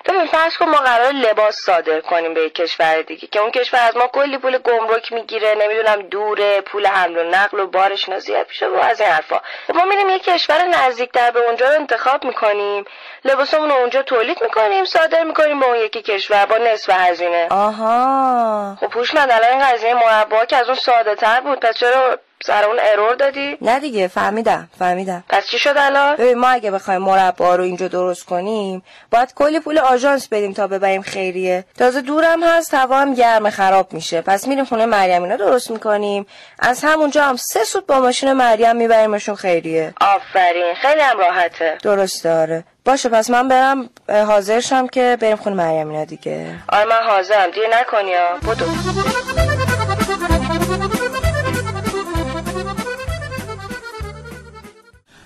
ببین 0.08 0.26
فرض 0.26 0.56
کن 0.56 0.68
ما 0.68 0.76
قرار 0.78 1.12
لباس 1.12 1.56
صادر 1.56 2.00
کنیم 2.00 2.34
به 2.34 2.42
یک 2.42 2.54
کشور 2.54 3.02
دیگه 3.02 3.28
که 3.28 3.40
اون 3.40 3.50
کشور 3.50 3.80
از 3.88 3.96
ما 3.96 4.06
کلی 4.06 4.38
پول 4.38 4.58
گمرک 4.58 5.12
می‌گیره 5.12 5.54
نمی‌دونم 5.54 6.02
دوره 6.02 6.60
پول 6.60 6.86
حمل 6.86 7.18
و 7.18 7.22
نقل 7.22 7.60
و 7.60 7.66
بارش 7.66 8.10
زیاد 8.18 8.46
میشه 8.48 8.66
و 8.66 8.74
از 8.74 9.00
این 9.00 9.10
حرفا. 9.10 9.40
خب 9.66 9.76
ما 9.76 9.84
میریم 9.84 10.10
یک 10.10 10.24
کشور 10.24 10.62
نزدیکتر 10.62 11.30
به 11.30 11.40
اونجا 11.40 11.68
رو 11.68 11.74
انتخاب 11.74 12.24
می‌کنیم. 12.24 12.84
لباسمون 13.24 13.68
رو 13.70 13.76
اونجا 13.76 14.02
تولید 14.02 14.42
می‌کنیم 14.42 14.84
صادر 14.84 15.24
می‌کنیم 15.24 15.60
به 15.60 15.66
اون 15.66 15.76
یکی 15.76 16.02
کشور 16.02 16.46
با 16.46 16.56
نصف 16.56 16.90
هزینه. 16.90 17.46
آها. 17.50 18.76
خب 18.80 18.92
هوشمند 18.92 19.32
الان 19.32 19.50
این 19.50 19.66
قضیه 19.66 19.94
مربا 19.94 20.44
که 20.44 20.56
از 20.56 20.66
اون 20.66 20.76
ساده 20.76 21.14
تر 21.14 21.40
بود 21.40 21.60
پس 21.60 21.74
چرا 21.78 22.18
سر 22.46 22.64
اون 22.64 22.76
ارور 22.82 23.14
دادی؟ 23.14 23.58
نه 23.62 23.80
دیگه 23.80 24.08
فهمیدم 24.08 24.68
فهمیدم. 24.78 25.24
پس 25.28 25.46
چی 25.46 25.58
شد 25.58 25.74
الان؟ 25.76 26.16
ببین 26.16 26.38
ما 26.38 26.48
اگه 26.48 26.70
بخوایم 26.70 27.02
مربا 27.02 27.56
رو 27.56 27.64
اینجا 27.64 27.88
درست 27.88 28.24
کنیم 28.24 28.82
باید 29.10 29.34
کلی 29.34 29.60
پول 29.60 29.78
آژانس 29.78 30.28
بدیم 30.28 30.52
تا 30.52 30.66
ببریم 30.66 31.02
خیریه. 31.02 31.64
تازه 31.78 32.00
دورم 32.00 32.42
هست 32.44 32.74
هوا 32.74 32.98
هم 32.98 33.14
گرم 33.14 33.50
خراب 33.50 33.92
میشه. 33.92 34.20
پس 34.20 34.48
میریم 34.48 34.64
خونه 34.64 34.86
مریم 34.86 35.22
اینا 35.22 35.36
درست 35.36 35.70
می‌کنیم. 35.70 36.26
از 36.58 36.84
همونجا 36.84 37.24
هم 37.24 37.36
سه 37.36 37.64
سوت 37.64 37.86
با 37.86 38.00
ماشین 38.00 38.32
مریم 38.32 38.76
میبریمشون 38.76 39.34
خیریه. 39.34 39.94
آفرین 40.00 40.74
خیلی 40.82 41.00
هم 41.00 41.18
راحته. 41.18 41.78
درست 41.82 42.24
داره 42.24 42.64
باشه 42.84 43.08
پس 43.08 43.30
من 43.30 43.48
برم 43.48 43.90
اه، 44.08 44.22
حاضر 44.22 44.60
شم 44.60 44.86
که 44.86 45.16
بریم 45.20 45.36
خونه 45.36 45.56
مریم 45.56 45.88
اینا 45.90 46.04
دیگه. 46.04 46.46
آره 46.68 46.84
من 46.84 47.02
حاضرم. 47.08 47.50
دیر 47.50 47.64
نکنی 47.80 48.14
ها. 48.14 48.52
بدو. 48.54 48.64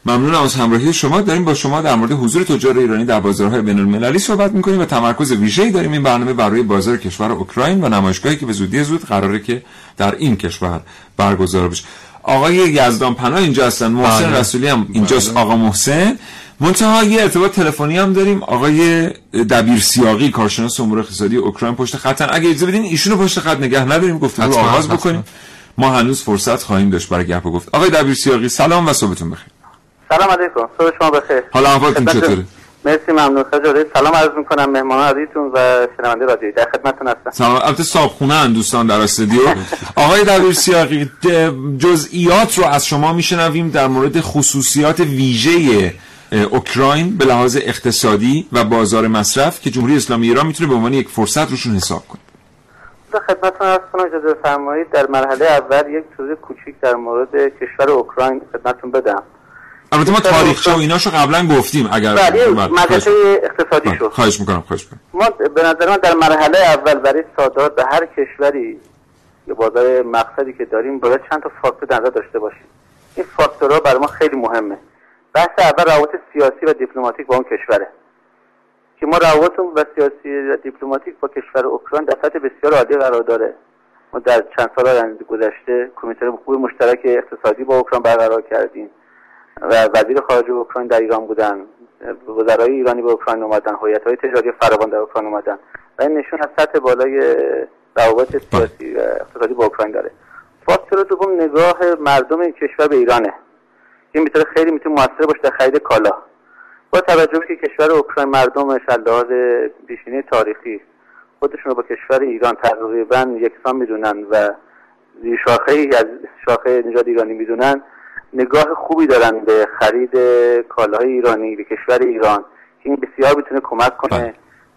ممنونم 0.07 0.43
از 0.43 0.55
همراهی 0.55 0.93
شما. 0.93 1.21
داریم 1.21 1.45
با 1.45 1.55
شما 1.55 1.81
در 1.81 1.95
مورد 1.95 2.13
حضور 2.13 2.43
تجار 2.43 2.79
ایرانی 2.79 3.05
در 3.05 3.21
بازارهای 3.21 3.63
بین 3.63 3.79
المللی 3.79 4.19
صحبت 4.19 4.53
می‌کنیم 4.53 4.81
و 4.81 4.85
تمرکز 4.85 5.33
ویژه‌ای 5.33 5.71
داریم. 5.71 5.93
این 5.93 6.03
برنامه 6.03 6.33
برای 6.33 6.63
بازار 6.63 6.97
کشور 6.97 7.33
اوکراین 7.33 7.85
و 7.85 7.89
نمایشگاهی 7.89 8.37
که 8.37 8.47
به 8.47 8.53
زودی 8.53 8.85
زود 8.85 9.05
قراره 9.05 9.39
که 9.39 9.63
در 9.97 10.15
این 10.15 10.37
کشور 10.37 10.81
برگزار 11.17 11.69
بشه. 11.69 11.85
آقای 12.23 12.55
یزدان 12.55 13.15
پناه 13.15 13.39
اینجا 13.39 13.67
هستن. 13.67 13.93
محسن 13.93 14.31
بله. 14.31 14.39
رسولی 14.39 14.69
هم 14.69 14.87
اینجاست. 14.93 15.37
آقا 15.37 15.57
محسن. 15.57 16.19
منتها 16.61 17.05
یه 17.05 17.23
ارتباط 17.23 17.53
تلفنی 17.53 17.99
هم 17.99 18.13
داریم. 18.13 18.43
آقای 18.43 19.11
دبیر 19.51 19.81
سیاقی 19.81 20.31
کارشناس 20.31 20.81
امور 20.81 20.99
اقتصادی 20.99 21.37
اوکراین 21.37 21.75
پشت 21.75 21.97
خطن. 21.97 22.29
اگه 22.31 22.49
اجازه 22.51 22.67
بدین 22.67 22.83
ایشونو 22.83 23.17
پشت 23.17 23.41
خط 23.41 23.59
نگه 23.59 23.85
نداریم 23.85 24.19
گفتگو 24.19 24.53
رو 24.53 24.59
آغاز. 24.59 24.89
بکنیم. 24.89 25.25
ما 25.79 25.91
هنوز 25.91 26.23
فرصت 26.23 26.63
خواهیم 26.63 26.91
داشت 26.91 27.09
برای 27.09 27.27
گپ 27.27 27.47
و 27.47 27.51
گفت. 27.51 27.69
آقای 27.73 27.91
دبیر 27.91 28.15
سیاقی 28.15 28.49
سلام 28.49 28.89
و 28.89 28.93
صبحتون 28.93 29.31
بخیر. 29.31 29.52
سلام 30.17 30.31
علیکم. 30.31 30.69
صبح 30.79 30.91
شما 30.99 31.11
بخیر. 31.11 31.43
حالا 31.53 31.69
احوالتون 31.69 32.05
چطوره؟ 32.07 32.45
مرسی 32.85 33.13
ممنون. 33.13 33.45
خجالی 33.53 33.85
سلام 33.95 34.15
عرض 34.15 34.31
می‌کنم 34.37 34.71
مهمان 34.71 34.99
عزیزتون 34.99 35.51
و 35.55 35.87
شنونده 35.97 36.25
رادیویی 36.25 36.53
در 36.53 36.69
خدمتتون 36.73 37.09
هستم. 37.09 37.31
سلام. 37.31 37.61
البته 37.65 37.83
صابخونه 37.83 38.35
هن 38.35 38.53
دوستان 38.53 38.87
در 38.87 39.01
استودیو. 39.01 39.41
آقای 39.97 40.25
دبیر 40.25 40.53
سیاقی 40.53 41.11
جزئیات 41.79 42.59
رو 42.59 42.65
از 42.65 42.87
شما 42.87 43.13
میشنویم 43.13 43.71
در 43.71 43.87
مورد 43.87 44.21
خصوصیات 44.21 45.01
ویژه 45.01 45.95
اوکراین 46.51 47.17
به 47.17 47.25
لحاظ 47.25 47.57
اقتصادی 47.57 48.49
و 48.53 48.65
بازار 48.65 49.07
مصرف 49.07 49.61
که 49.61 49.71
جمهوری 49.71 49.97
اسلامی 49.97 50.29
ایران 50.29 50.47
می‌تونه 50.47 50.71
به 50.71 50.75
عنوان 50.75 50.93
یک 50.93 51.09
فرصت 51.09 51.51
روشون 51.51 51.77
حساب 51.77 52.03
کنه. 52.09 52.21
در 53.13 53.21
خدمتتون 53.21 53.79
کنم 53.93 54.05
اجازه 54.07 54.37
فرمایید 54.43 54.91
در 54.91 55.07
مرحله 55.07 55.45
اول 55.45 55.91
یک 55.91 56.05
توضیح 56.17 56.35
کوچیک 56.35 56.75
در 56.83 56.95
مورد 56.95 57.29
کشور 57.35 57.91
اوکراین 57.91 58.41
خدمتتون 58.53 58.91
بدم. 58.91 59.23
البته 59.93 60.13
ما 60.13 60.21
تاریخچه 60.21 60.73
و 60.73 60.79
ایناشو 60.79 61.11
قبلا 61.11 61.49
گفتیم. 61.59 61.89
اگر 61.93 62.15
بله 62.15 62.49
مدرسه 62.49 63.11
اقتصادی 63.43 63.97
شو 63.99 64.09
خواهش 64.11 64.41
می‌کنم 64.41 64.61
خواهش 64.61 64.83
می‌کنم. 64.85 65.01
ما 65.15 65.31
به 65.49 65.63
نظر 65.63 65.91
من 65.91 65.97
در 65.97 66.15
مرحله 66.15 66.59
اول 66.59 66.95
برای 66.95 67.25
صادرات 67.37 67.75
به 67.75 67.85
هر 67.93 68.07
کشوری 68.07 68.81
یا 69.47 69.55
بازار 69.55 70.03
مقصدی 70.03 70.53
که 70.53 70.65
داریم 70.65 70.99
باید 70.99 71.21
چند 71.31 71.43
تا 71.43 71.51
فاکتور 71.63 71.89
در 71.89 71.99
داشته 71.99 72.39
باشیم. 72.39 72.65
این 73.17 73.27
فاکتورها 73.37 73.81
برای 73.81 73.99
ما 73.99 74.07
خیلی 74.07 74.37
مهمه. 74.37 74.79
بحث 75.35 75.49
اول 75.59 75.85
روابط 75.85 76.11
سیاسی 76.33 76.67
و 76.67 76.73
دیپلماتیک 76.73 77.27
با 77.27 77.35
اون 77.35 77.45
کشوره. 77.45 77.89
که 79.01 79.07
ما 79.07 79.19
روابط 79.19 79.59
و 79.59 79.85
سیاسی 79.95 80.51
و 80.53 80.57
دیپلماتیک 80.57 81.15
با 81.21 81.29
کشور 81.29 81.67
اوکراین 81.67 82.05
در 82.05 82.17
سطح 82.23 82.39
بسیار 82.39 82.75
عالی 82.75 82.97
قرار 82.97 83.23
داره. 83.23 83.55
ما 84.13 84.21
در 84.21 84.45
چند 84.57 84.71
سال 84.77 85.15
گذشته 85.29 85.91
کمیته 85.97 86.31
خوب 86.45 86.61
مشترک 86.61 86.99
اقتصادی 87.05 87.65
با 87.65 87.77
اوکراین 87.77 88.03
برقرار 88.03 88.43
کردیم. 88.51 88.91
و 89.61 89.89
وزیر 89.95 90.21
خارجه 90.21 90.53
اوکراین 90.53 90.89
در 90.89 91.01
ایران 91.01 91.27
بودن. 91.27 91.61
وزرای 92.29 92.71
ایرانی 92.71 93.03
به 93.03 93.11
اوکراین 93.11 93.43
اومدن 93.43 93.75
هیئت 93.75 94.07
های 94.07 94.17
تجاری 94.17 94.53
فراوان 94.53 94.91
در 94.91 94.99
اوکراین 94.99 95.29
اومدن. 95.29 95.59
و 95.99 96.03
این 96.03 96.19
نشون 96.19 96.41
از 96.41 96.49
سطح 96.59 96.79
بالای 96.79 97.37
روابط 97.97 98.37
سیاسی 98.51 98.95
و 98.95 99.01
اقتصادی 99.01 99.55
با 99.55 99.65
اوکراین 99.65 99.93
داره. 99.93 100.11
فاکتور 100.67 101.03
دوم 101.03 101.33
نگاه 101.33 101.79
مردم 102.01 102.41
این 102.41 102.53
کشور 102.53 102.89
به 102.89 102.97
ایرانه. 102.97 103.35
این 104.13 104.25
می‌تونه 104.25 104.45
خیلی 104.45 104.71
می‌تونه 104.71 104.95
موثر 104.95 105.27
باشه 105.27 105.41
در 105.43 105.51
خرید 105.51 105.79
کالا. 105.79 106.13
با 106.91 107.01
توجه 107.01 107.39
به 107.39 107.47
که 107.47 107.57
کشور 107.57 107.91
اوکراین 107.91 108.29
مردمش 108.29 108.81
لحاظ 109.07 109.27
پیشینه 109.87 110.23
تاریخی 110.23 110.81
خودشون 111.39 111.65
رو 111.65 111.75
با 111.75 111.83
کشور 111.83 112.21
ایران 112.21 112.55
تقریبا 112.55 113.37
یکسان 113.41 113.77
می‌دونن 113.77 114.27
و 114.31 114.51
شاخه 115.47 115.73
ای 115.73 115.89
از 115.89 116.07
شاخه 116.49 116.83
نژاد 116.87 117.09
ایرانی 117.09 117.33
می‌دونن. 117.33 117.83
نگاه 118.35 118.75
خوبی 118.75 119.07
دارن 119.07 119.39
به 119.39 119.69
خرید 119.79 120.17
کالاهای 120.69 121.09
ایرانی 121.09 121.57
به 121.57 121.65
کشور 121.65 121.99
ایران. 122.01 122.45
که 122.83 122.89
این 122.89 122.97
بسیار 122.97 123.37
می‌تونه 123.37 123.61
کمک 123.61 123.97
کنه 123.97 124.35